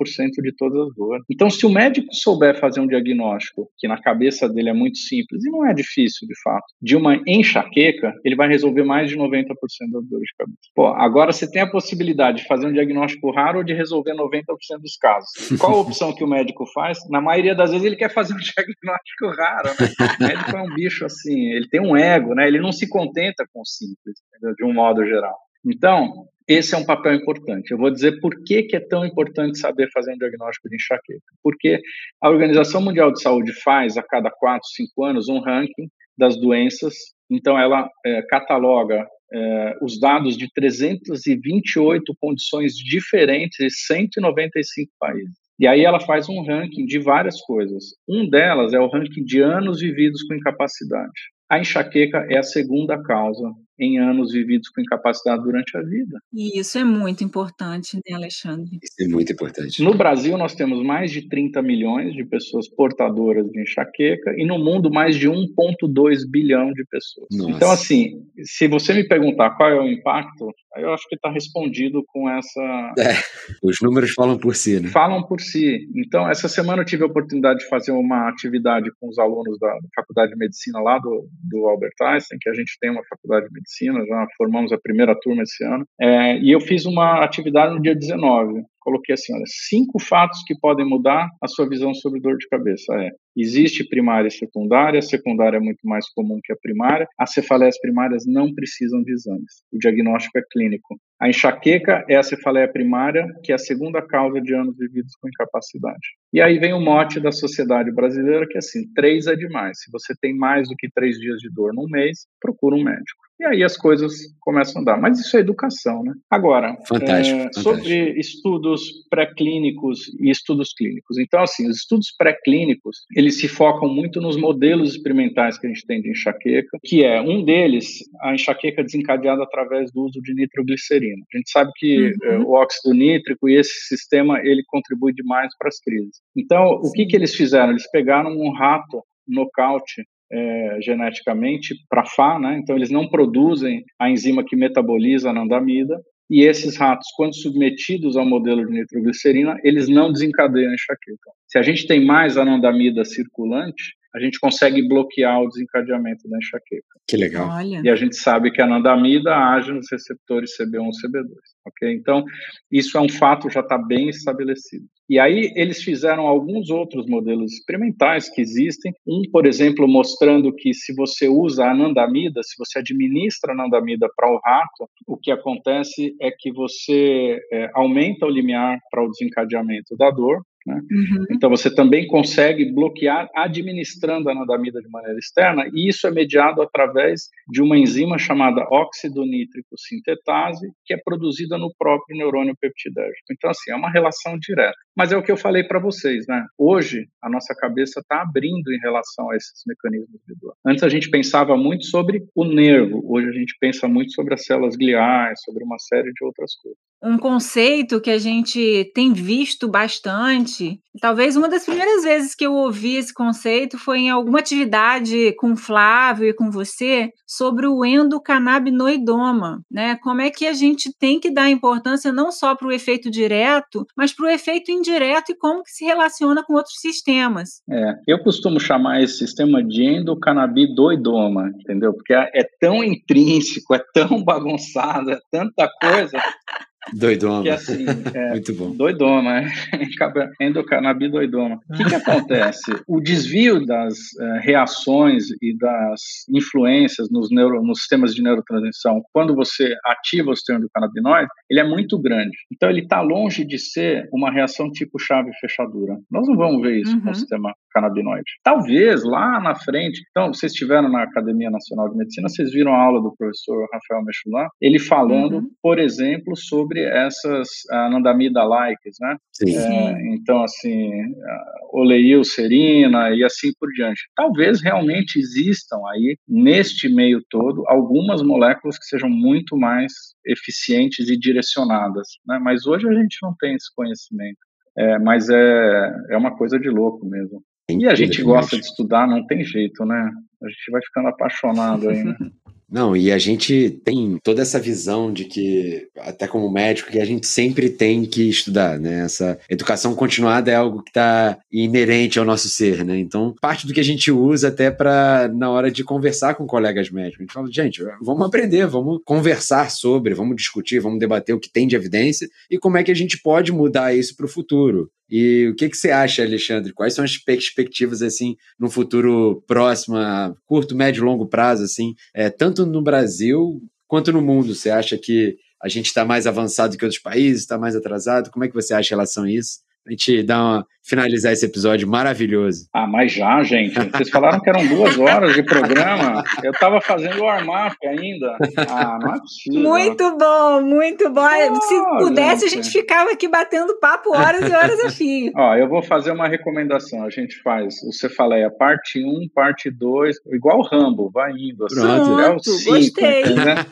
[0.43, 1.23] de todas as dores.
[1.27, 5.43] Então, se o médico souber fazer um diagnóstico, que na cabeça dele é muito simples,
[5.43, 9.47] e não é difícil, de fato, de uma enxaqueca, ele vai resolver mais de 90%
[9.91, 10.59] das dores de cabeça.
[10.75, 14.45] Pô, agora você tem a possibilidade de fazer um diagnóstico raro ou de resolver 90%
[14.81, 15.57] dos casos.
[15.59, 16.97] Qual a opção que o médico faz?
[17.09, 20.15] Na maioria das vezes ele quer fazer um diagnóstico raro, né?
[20.19, 22.47] O médico é um bicho assim, ele tem um ego, né?
[22.47, 24.17] Ele não se contenta com o simples,
[24.57, 25.37] de um modo geral.
[25.65, 27.71] Então, esse é um papel importante.
[27.71, 31.21] Eu vou dizer por que, que é tão importante saber fazer um diagnóstico de enxaqueca.
[31.41, 31.79] Porque
[32.21, 36.93] a Organização Mundial de Saúde faz, a cada 4, 5 anos, um ranking das doenças.
[37.29, 45.33] Então, ela é, cataloga é, os dados de 328 condições diferentes de 195 países.
[45.59, 47.95] E aí ela faz um ranking de várias coisas.
[48.07, 51.11] Um delas é o ranking de anos vividos com incapacidade.
[51.49, 56.19] A enxaqueca é a segunda causa em anos vividos com incapacidade durante a vida.
[56.33, 58.77] E isso é muito importante, né, Alexandre?
[58.81, 59.83] Isso é muito importante.
[59.83, 64.57] No Brasil, nós temos mais de 30 milhões de pessoas portadoras de enxaqueca e no
[64.57, 67.27] mundo, mais de 1,2 bilhão de pessoas.
[67.31, 67.51] Nossa.
[67.51, 72.03] Então, assim, se você me perguntar qual é o impacto, eu acho que está respondido
[72.07, 72.93] com essa.
[72.97, 73.13] É,
[73.61, 74.89] os números falam por si, né?
[74.89, 75.87] Falam por si.
[75.95, 79.77] Então, essa semana eu tive a oportunidade de fazer uma atividade com os alunos da
[79.95, 83.53] Faculdade de Medicina lá do, do Albert Einstein, que a gente tem uma faculdade de
[83.63, 87.81] medicina, já formamos a primeira turma esse ano, é, e eu fiz uma atividade no
[87.81, 88.63] dia 19.
[88.83, 92.93] Coloquei assim: olha, cinco fatos que podem mudar a sua visão sobre dor de cabeça.
[92.95, 97.31] É, existe primária e secundária, a secundária é muito mais comum que a primária, as
[97.31, 100.97] cefaleias primárias não precisam de exames, o diagnóstico é clínico.
[101.19, 105.29] A enxaqueca é a cefaleia primária, que é a segunda causa de anos vividos com
[105.29, 106.05] incapacidade.
[106.33, 109.79] E aí vem o mote da sociedade brasileira, que é assim, três é demais.
[109.81, 113.23] Se você tem mais do que três dias de dor no mês, procura um médico.
[113.43, 114.97] E aí as coisas começam a andar.
[114.97, 116.13] Mas isso é educação, né?
[116.29, 117.61] Agora, fantástico, é, fantástico.
[117.61, 121.17] sobre estudos pré-clínicos e estudos clínicos.
[121.17, 125.85] Então, assim, os estudos pré-clínicos, eles se focam muito nos modelos experimentais que a gente
[125.85, 131.21] tem de enxaqueca, que é, um deles, a enxaqueca desencadeada através do uso de nitroglicerina.
[131.33, 132.31] A gente sabe que uhum.
[132.31, 136.21] é, o óxido nítrico e esse sistema, ele contribui demais para as crises.
[136.33, 137.71] Então, o que, que eles fizeram?
[137.71, 140.03] Eles pegaram um rato nocaute
[140.33, 142.57] é, geneticamente para Fá, né?
[142.57, 148.17] então eles não produzem a enzima que metaboliza a anandamida, e esses ratos, quando submetidos
[148.17, 151.31] ao modelo de nitroglicerina, eles não desencadeiam a enxaqueca.
[151.47, 156.99] Se a gente tem mais anandamida circulante, a gente consegue bloquear o desencadeamento da enxaqueca.
[157.07, 157.49] Que legal.
[157.49, 157.81] Olha.
[157.83, 161.29] E a gente sabe que a anandamida age nos receptores CB1 e CB2,
[161.65, 161.93] ok?
[161.93, 162.23] Então,
[162.71, 164.85] isso é um fato, já está bem estabelecido.
[165.09, 168.93] E aí eles fizeram alguns outros modelos experimentais que existem.
[169.05, 174.07] Um, por exemplo, mostrando que se você usa a anandamida, se você administra a anandamida
[174.15, 179.09] para o rato, o que acontece é que você é, aumenta o limiar para o
[179.09, 180.75] desencadeamento da dor, né?
[180.75, 181.25] Uhum.
[181.31, 186.61] Então, você também consegue bloquear administrando a anandamida de maneira externa, e isso é mediado
[186.61, 193.31] através de uma enzima chamada óxido nítrico sintetase, que é produzida no próprio neurônio peptidérgico.
[193.31, 194.77] Então, assim, é uma relação direta.
[194.95, 196.45] Mas é o que eu falei para vocês, né?
[196.57, 200.55] Hoje, a nossa cabeça está abrindo em relação a esses mecanismos de dor.
[200.65, 204.45] Antes, a gente pensava muito sobre o nervo, hoje, a gente pensa muito sobre as
[204.45, 209.67] células gliais, sobre uma série de outras coisas um conceito que a gente tem visto
[209.67, 210.79] bastante.
[211.01, 215.51] Talvez uma das primeiras vezes que eu ouvi esse conceito foi em alguma atividade com
[215.51, 219.97] o Flávio e com você sobre o endocannabinoidoma, né?
[220.01, 223.85] Como é que a gente tem que dar importância não só para o efeito direto,
[223.97, 227.61] mas para o efeito indireto e como que se relaciona com outros sistemas.
[227.69, 231.93] É, eu costumo chamar esse sistema de endocannabidoidoma, entendeu?
[231.93, 236.19] Porque é, é tão intrínseco, é tão bagunçado, é tanta coisa
[236.91, 237.43] Doidoma.
[237.43, 238.75] Que assim, é, Muito bom.
[238.75, 240.47] Doidoma, é.
[240.47, 241.59] endocannabidoidoma.
[241.69, 242.71] O que, que acontece?
[242.87, 249.35] O desvio das uh, reações e das influências nos, neuro, nos sistemas de neurotransmissão, quando
[249.35, 252.35] você ativa o sistema endocannabinoide, ele é muito grande.
[252.51, 255.97] Então, ele está longe de ser uma reação tipo chave-fechadura.
[256.11, 257.01] Nós não vamos ver isso uhum.
[257.01, 258.31] com o sistema canabinoide.
[258.43, 262.81] Talvez lá na frente, então, vocês estiveram na Academia Nacional de Medicina, vocês viram a
[262.81, 265.49] aula do professor Rafael Mechulan, ele falando, uhum.
[265.61, 269.17] por exemplo, sobre essas anandamida-likes, né?
[269.31, 269.57] Sim.
[269.57, 270.89] É, então, assim,
[271.71, 274.01] oleil, serina e assim por diante.
[274.15, 279.91] Talvez realmente existam aí, neste meio todo, algumas moléculas que sejam muito mais
[280.25, 282.39] eficientes e direcionadas, né?
[282.41, 284.39] Mas hoje a gente não tem esse conhecimento.
[284.77, 287.43] É, mas é, é uma coisa de louco mesmo.
[287.69, 290.11] E a gente gosta de estudar, não tem jeito, né?
[290.41, 292.15] A gente vai ficando apaixonado aí, né?
[292.73, 297.05] Não, e a gente tem toda essa visão de que, até como médico, que a
[297.05, 299.05] gente sempre tem que estudar, né?
[299.05, 302.97] Essa educação continuada é algo que está inerente ao nosso ser, né?
[302.97, 306.89] Então, parte do que a gente usa até para, na hora de conversar com colegas
[306.89, 311.39] médicos, a gente fala, gente, vamos aprender, vamos conversar sobre, vamos discutir, vamos debater o
[311.39, 314.29] que tem de evidência e como é que a gente pode mudar isso para o
[314.29, 314.89] futuro.
[315.15, 316.73] E o que, que você acha, Alexandre?
[316.73, 322.31] Quais são as perspectivas assim no futuro próximo, a curto, médio, longo prazo, assim, é,
[322.31, 324.55] tanto no Brasil quanto no mundo?
[324.55, 328.31] Você acha que a gente está mais avançado que outros países, está mais atrasado?
[328.31, 329.59] Como é que você acha em relação a isso?
[329.85, 332.67] A gente dá uma, finalizar esse episódio maravilhoso.
[332.73, 333.73] Ah, mas já, gente.
[333.73, 336.23] Vocês falaram que eram duas horas de programa.
[336.43, 338.37] Eu estava fazendo o warm-up ainda.
[338.69, 339.61] Ah, não é possível.
[339.61, 341.23] Muito bom, muito bom.
[341.23, 342.59] Oh, Se pudesse, gente.
[342.59, 345.31] a gente ficava aqui batendo papo horas e horas a fio.
[345.35, 347.03] Ó, eu vou fazer uma recomendação.
[347.03, 351.65] A gente faz o Cefaleia parte 1, parte 2, igual o Rambo, vai indo.
[351.65, 353.23] Assim, Pronto, é o cinco, gostei.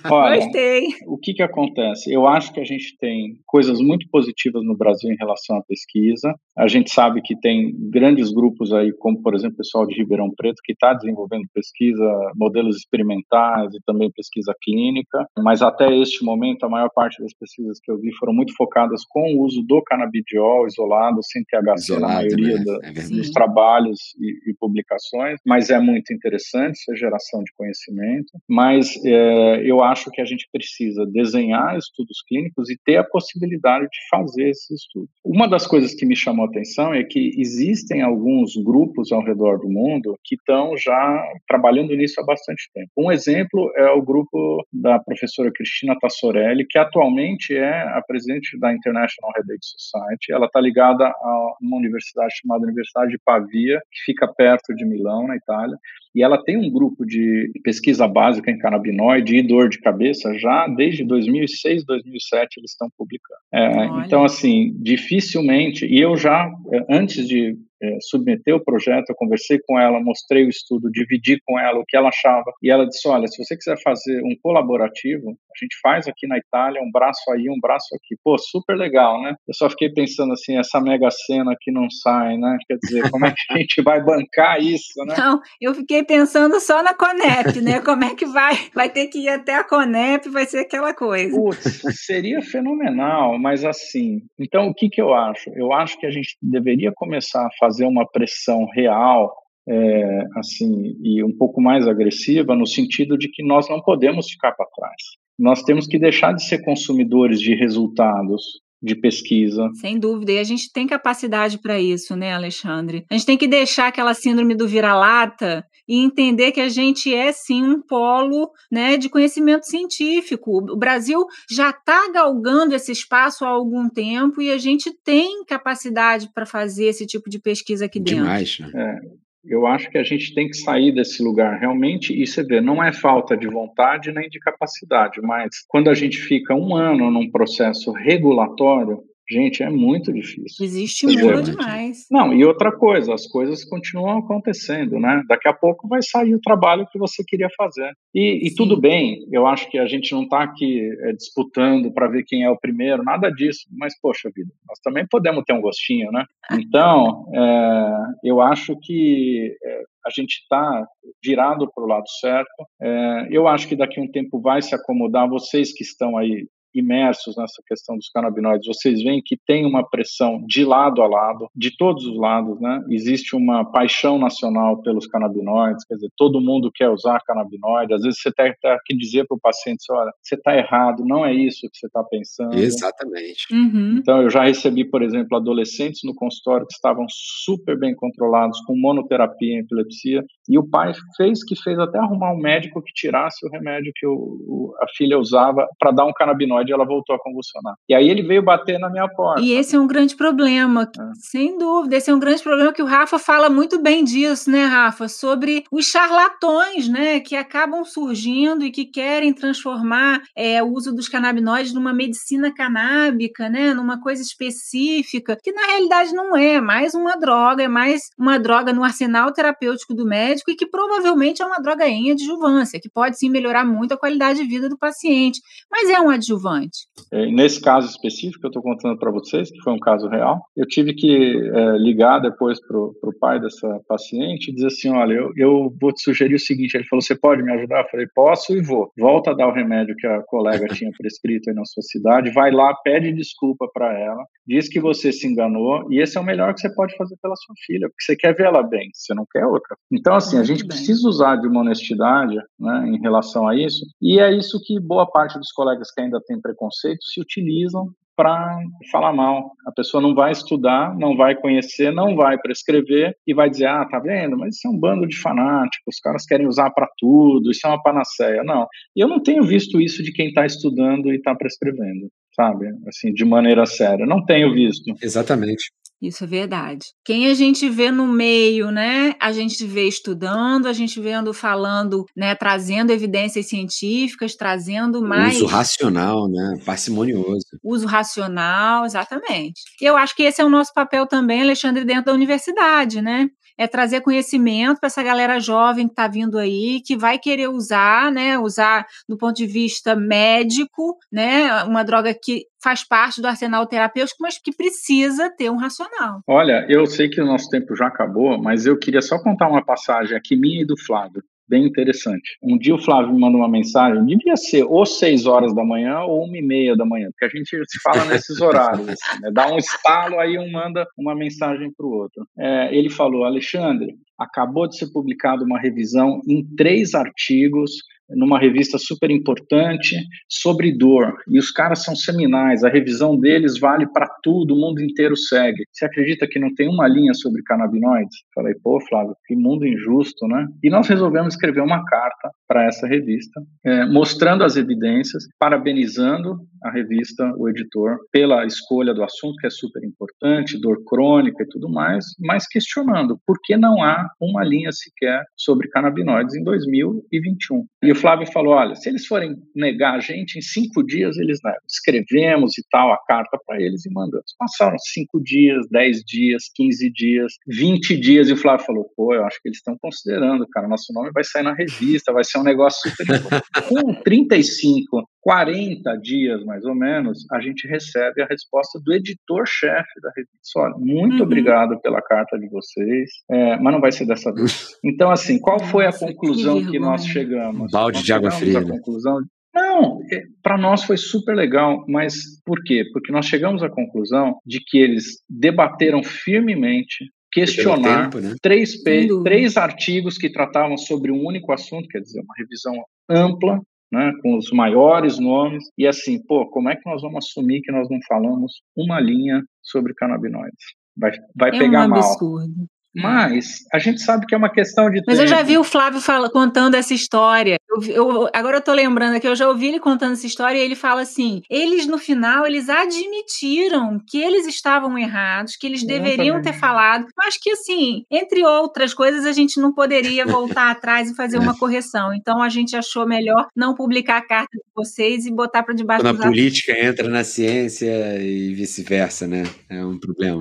[0.10, 0.88] Olha, gostei.
[1.08, 2.12] O que que acontece?
[2.12, 6.34] Eu acho que a gente tem coisas muito positivas no Brasil em relação à pesquisa.
[6.58, 10.30] A gente sabe que tem grandes grupos aí, como por exemplo o pessoal de Ribeirão
[10.36, 12.04] Preto, que está desenvolvendo pesquisa,
[12.36, 17.80] modelos experimentais e também pesquisa clínica, mas até este momento a maior parte das pesquisas
[17.82, 22.02] que eu vi foram muito focadas com o uso do canabidiol isolado, sem THC Isolado,
[22.02, 22.64] na maioria né?
[22.64, 28.32] da, é dos trabalhos e, e, publicações, mas é muito interessante essa geração de conhecimento,
[28.48, 33.86] mas é, eu acho que a gente precisa desenhar estudos clínicos e ter a possibilidade
[33.86, 35.10] de fazer esses estudos.
[35.24, 39.60] Uma das coisas que me chamou a atenção é que existem alguns grupos ao redor
[39.60, 42.90] do mundo que estão já trabalhando nisso há bastante tempo.
[42.98, 48.74] Um exemplo é o grupo da professora Cristina Tassorelli, que atualmente é a presidente da
[48.74, 50.32] International Headache Society.
[50.32, 55.28] Ela está ligada a uma universidade chamada Universidade de Pavia, que fica perto de Milão,
[55.28, 55.78] na Itália,
[56.14, 60.68] e ela tem um grupo de pesquisa básica em canabinoide e dor de cabeça já
[60.68, 63.40] desde 2006, 2007 eles estão publicando.
[63.54, 69.16] É, então, assim, dificilmente, e eu já, é, antes de é, submeteu o projeto, eu
[69.16, 72.86] conversei com ela, mostrei o estudo, dividi com ela o que ela achava, e ela
[72.86, 76.92] disse, olha, se você quiser fazer um colaborativo, a gente faz aqui na Itália, um
[76.92, 78.16] braço aí, um braço aqui.
[78.24, 79.36] Pô, super legal, né?
[79.48, 82.58] Eu só fiquei pensando assim, essa mega cena que não sai, né?
[82.68, 85.16] Quer dizer, como é que a gente vai bancar isso, né?
[85.18, 87.80] Não, eu fiquei pensando só na Conep, né?
[87.82, 88.56] Como é que vai?
[88.74, 91.36] Vai ter que ir até a Conep, vai ser aquela coisa.
[91.36, 95.50] Putz, seria fenomenal, mas assim, então o que que eu acho?
[95.56, 99.34] Eu acho que a gente deveria começar a fazer uma pressão real,
[99.68, 104.52] é, assim, e um pouco mais agressiva, no sentido de que nós não podemos ficar
[104.54, 105.02] para trás.
[105.42, 108.44] Nós temos que deixar de ser consumidores de resultados,
[108.80, 109.70] de pesquisa.
[109.74, 113.06] Sem dúvida, e a gente tem capacidade para isso, né, Alexandre?
[113.10, 117.32] A gente tem que deixar aquela síndrome do vira-lata e entender que a gente é
[117.32, 120.58] sim um polo, né, de conhecimento científico.
[120.72, 126.30] O Brasil já está galgando esse espaço há algum tempo e a gente tem capacidade
[126.34, 128.24] para fazer esse tipo de pesquisa aqui dentro.
[128.24, 128.72] Demais, né?
[128.76, 129.31] É.
[129.44, 132.84] Eu acho que a gente tem que sair desse lugar realmente e você vê, não
[132.84, 137.30] é falta de vontade nem de capacidade, mas quando a gente fica um ano num
[137.30, 140.66] processo regulatório, Gente, é muito difícil.
[140.66, 142.06] Existe muro demais.
[142.12, 145.24] Não, e outra coisa, as coisas continuam acontecendo, né?
[145.26, 147.94] Daqui a pouco vai sair o trabalho que você queria fazer.
[148.14, 152.10] E, e tudo bem, eu acho que a gente não está aqui é, disputando para
[152.10, 155.62] ver quem é o primeiro, nada disso, mas, poxa vida, nós também podemos ter um
[155.62, 156.26] gostinho, né?
[156.72, 160.86] Então, é, eu acho que é, a gente está
[161.24, 162.66] virado para o lado certo.
[162.82, 165.30] É, eu acho que daqui a um tempo vai se acomodar.
[165.30, 170.44] Vocês que estão aí imersos nessa questão dos canabinoides, vocês veem que tem uma pressão
[170.48, 172.84] de lado a lado, de todos os lados, né?
[172.90, 177.94] Existe uma paixão nacional pelos canabinoides, quer dizer, todo mundo quer usar canabinoide.
[177.94, 178.54] Às vezes você tem
[178.86, 182.04] que dizer para o paciente, olha, você está errado, não é isso que você está
[182.04, 182.56] pensando.
[182.56, 183.48] Exatamente.
[183.52, 183.98] Uhum.
[183.98, 188.76] Então, eu já recebi, por exemplo, adolescentes no consultório que estavam super bem controlados, com
[188.76, 193.46] monoterapia em epilepsia, e o pai fez que fez até arrumar um médico que tirasse
[193.46, 197.16] o remédio que o, o, a filha usava para dar um canabinoide e ela voltou
[197.16, 197.76] a convulsionar.
[197.88, 199.42] E aí ele veio bater na minha porta.
[199.42, 201.12] E esse é um grande problema, é.
[201.16, 201.96] sem dúvida.
[201.96, 205.08] Esse é um grande problema que o Rafa fala muito bem disso, né, Rafa?
[205.08, 211.08] Sobre os charlatões, né, que acabam surgindo e que querem transformar é, o uso dos
[211.08, 216.94] canabinoides numa medicina canábica, né, numa coisa específica, que na realidade não é, é mais
[216.94, 221.46] uma droga, é mais uma droga no arsenal terapêutico do médico e que provavelmente é
[221.46, 225.40] uma droga em adjuvância, que pode sim melhorar muito a qualidade de vida do paciente,
[225.72, 226.88] mas é um adjuvante relevante.
[227.12, 230.42] É, nesse caso específico que eu estou contando para vocês, que foi um caso real,
[230.56, 235.14] eu tive que é, ligar depois para o pai dessa paciente e dizer assim, olha,
[235.14, 237.84] eu, eu vou te sugerir o seguinte, ele falou, você pode me ajudar?
[237.84, 238.92] Eu falei, posso e vou.
[238.98, 242.52] Volta a dar o remédio que a colega tinha prescrito aí na sua cidade, vai
[242.52, 246.54] lá, pede desculpa para ela, diz que você se enganou e esse é o melhor
[246.54, 249.26] que você pode fazer pela sua filha, porque você quer ver ela bem, você não
[249.32, 249.76] quer outra.
[249.92, 254.20] Então, assim, a gente precisa usar de uma honestidade né, em relação a isso, e
[254.20, 258.56] é isso que boa parte dos colegas que ainda preconceito se utilizam para
[258.92, 259.52] falar mal.
[259.66, 263.86] A pessoa não vai estudar, não vai conhecer, não vai prescrever e vai dizer: ah,
[263.86, 264.38] tá vendo?
[264.38, 267.70] Mas isso é um bando de fanáticos, os caras querem usar para tudo, isso é
[267.70, 268.44] uma panaceia.
[268.44, 268.68] Não.
[268.96, 272.68] E eu não tenho visto isso de quem está estudando e está prescrevendo, sabe?
[272.88, 274.06] Assim, de maneira séria.
[274.06, 274.94] Não tenho visto.
[275.02, 275.72] Exatamente.
[276.02, 276.88] Isso é verdade.
[277.06, 279.14] Quem a gente vê no meio, né?
[279.20, 282.34] A gente vê estudando, a gente vendo falando, né?
[282.34, 285.36] Trazendo evidências científicas, trazendo mais.
[285.36, 286.60] Uso racional, né?
[286.66, 287.46] Parcimonioso.
[287.64, 289.62] Uso racional, exatamente.
[289.80, 293.30] Eu acho que esse é o nosso papel também, Alexandre, dentro da universidade, né?
[293.58, 298.12] É trazer conhecimento para essa galera jovem que está vindo aí, que vai querer usar,
[298.12, 298.38] né?
[298.38, 301.64] Usar do ponto de vista médico, né?
[301.64, 306.22] Uma droga que faz parte do arsenal terapêutico, mas que precisa ter um racional.
[306.28, 309.64] Olha, eu sei que o nosso tempo já acabou, mas eu queria só contar uma
[309.64, 312.38] passagem aqui minha e do Flávio bem interessante.
[312.42, 316.00] Um dia o Flávio me manda uma mensagem, devia ser ou 6 horas da manhã
[316.00, 319.30] ou uma e meia da manhã, porque a gente se fala nesses horários, assim, né?
[319.34, 322.26] dá um estalo, aí um manda uma mensagem para o outro.
[322.40, 327.72] É, ele falou, Alexandre, acabou de ser publicada uma revisão em três artigos
[328.16, 329.96] numa revista super importante
[330.30, 331.16] sobre dor.
[331.28, 335.64] E os caras são seminais, a revisão deles vale para tudo, o mundo inteiro segue.
[335.72, 338.18] Você acredita que não tem uma linha sobre canabinoides?
[338.34, 340.48] Falei, pô, Flávio, que mundo injusto, né?
[340.64, 346.70] E nós resolvemos escrever uma carta para essa revista, é, mostrando as evidências, parabenizando a
[346.70, 351.70] revista, o editor, pela escolha do assunto, que é super importante, dor crônica e tudo
[351.70, 357.66] mais, mas questionando por que não há uma linha sequer sobre canabinoides em 2021.
[357.84, 361.40] E o Flávio falou: olha, se eles forem negar a gente, em cinco dias eles
[361.44, 361.60] negam.
[361.70, 364.36] Escrevemos e tal a carta para eles e mandamos.
[364.38, 369.24] Passaram cinco dias, dez dias, quinze dias, vinte dias, e o Flávio falou: pô, eu
[369.26, 372.44] acho que eles estão considerando, cara, nosso nome vai sair na revista, vai ser um
[372.44, 373.44] negócio super importante.
[373.68, 380.10] Com 35 40 dias, mais ou menos, a gente recebe a resposta do editor-chefe da
[380.16, 380.32] revista.
[380.58, 381.24] Olha, muito uhum.
[381.24, 384.78] obrigado pela carta de vocês, é, mas não vai ser dessa vez.
[384.84, 387.72] Então, assim, qual foi a conclusão que, que nós chegamos?
[387.94, 388.62] Balde de água fria.
[388.62, 388.72] Né?
[388.72, 389.22] conclusão
[389.54, 392.86] não, é, para nós foi super legal, mas por quê?
[392.94, 398.36] Porque nós chegamos à conclusão de que eles debateram firmemente questionar tempo, né?
[398.42, 398.82] três,
[399.24, 402.74] três artigos que tratavam sobre um único assunto, quer dizer, uma revisão
[403.10, 403.60] ampla,
[403.92, 407.72] né, com os maiores nomes, e assim, pô, como é que nós vamos assumir que
[407.72, 410.64] nós não falamos uma linha sobre canabinoides?
[410.96, 412.00] Vai, vai é pegar um mal.
[412.00, 412.68] Absurdo.
[412.94, 415.02] Mas a gente sabe que é uma questão de.
[415.08, 415.22] Mas tempo.
[415.22, 417.58] eu já vi o Flávio fala, contando essa história.
[417.70, 420.62] Eu, eu, agora eu estou lembrando aqui, eu já ouvi ele contando essa história e
[420.62, 426.42] ele fala assim: eles no final eles admitiram que eles estavam errados, que eles deveriam
[426.42, 431.16] ter falado, mas que assim, entre outras coisas, a gente não poderia voltar atrás e
[431.16, 432.14] fazer uma correção.
[432.14, 436.04] Então a gente achou melhor não publicar a carta de vocês e botar para debaixo
[436.04, 439.44] Quando a política entra na ciência e vice-versa, né?
[439.70, 440.40] É um problema.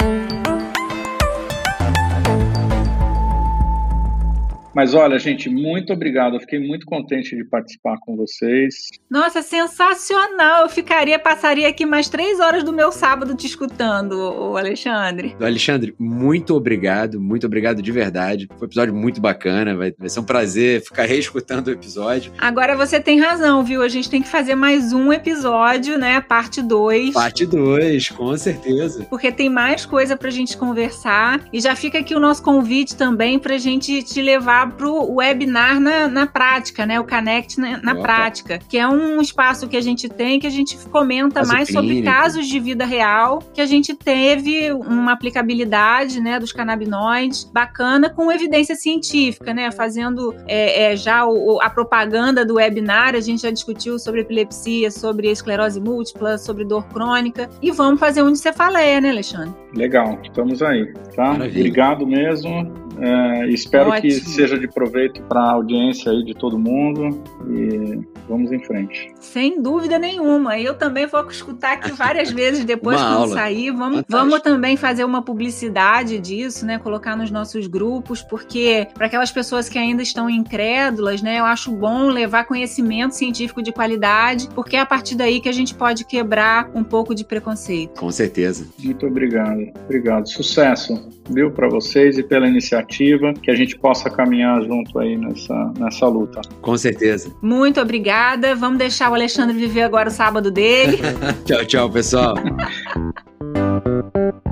[4.75, 6.37] Mas olha, gente, muito obrigado.
[6.37, 8.89] Eu fiquei muito contente de participar com vocês.
[9.11, 10.62] Nossa, sensacional!
[10.62, 15.35] Eu ficaria, passaria aqui mais três horas do meu sábado te escutando, o Alexandre.
[15.41, 18.47] Alexandre, muito obrigado, muito obrigado de verdade.
[18.49, 22.33] Foi um episódio muito bacana, vai, vai ser um prazer ficar reescutando o episódio.
[22.39, 23.83] Agora você tem razão, viu?
[23.83, 26.21] A gente tem que fazer mais um episódio, né?
[26.21, 27.14] Parte 2.
[27.14, 29.05] Parte 2, com certeza.
[29.11, 31.41] Porque tem mais coisa pra gente conversar.
[31.53, 35.81] E já fica aqui o nosso convite também pra gente te levar para o webinar
[35.81, 36.99] na, na prática, né?
[37.01, 40.51] O Connect na, na prática, que é um espaço que a gente tem que a
[40.51, 41.89] gente comenta Caso mais clínico.
[41.89, 48.11] sobre casos de vida real que a gente teve uma aplicabilidade, né, dos canabinoides bacana
[48.11, 49.71] com evidência científica, né?
[49.71, 54.91] Fazendo é, é, já o, a propaganda do webinar, a gente já discutiu sobre epilepsia,
[54.91, 59.55] sobre esclerose múltipla, sobre dor crônica e vamos fazer um de cefaleia, né, Alexandre?
[59.75, 61.33] Legal, estamos aí, tá?
[61.33, 61.61] Maravilha.
[61.61, 64.03] Obrigado mesmo É, espero Ótimo.
[64.03, 69.13] que seja de proveito para a audiência aí de todo mundo e vamos em frente.
[69.19, 70.59] Sem dúvida nenhuma.
[70.59, 73.71] Eu também vou escutar aqui várias vezes depois que quando sair.
[73.71, 76.79] Vamos, vamos também fazer uma publicidade disso, né?
[76.79, 81.39] Colocar nos nossos grupos, porque para aquelas pessoas que ainda estão incrédulas, né?
[81.39, 85.53] Eu acho bom levar conhecimento científico de qualidade, porque é a partir daí que a
[85.53, 87.99] gente pode quebrar um pouco de preconceito.
[87.99, 88.67] Com certeza.
[88.79, 89.61] Muito obrigado.
[89.85, 90.29] Obrigado.
[90.29, 95.72] Sucesso, viu, para vocês e pela iniciativa, que a gente possa caminhar junto aí nessa,
[95.78, 96.41] nessa luta.
[96.61, 97.33] Com certeza.
[97.41, 98.55] Muito obrigada.
[98.55, 100.99] Vamos deixar o Alexandre viver agora o sábado dele.
[101.45, 102.35] tchau, tchau, pessoal.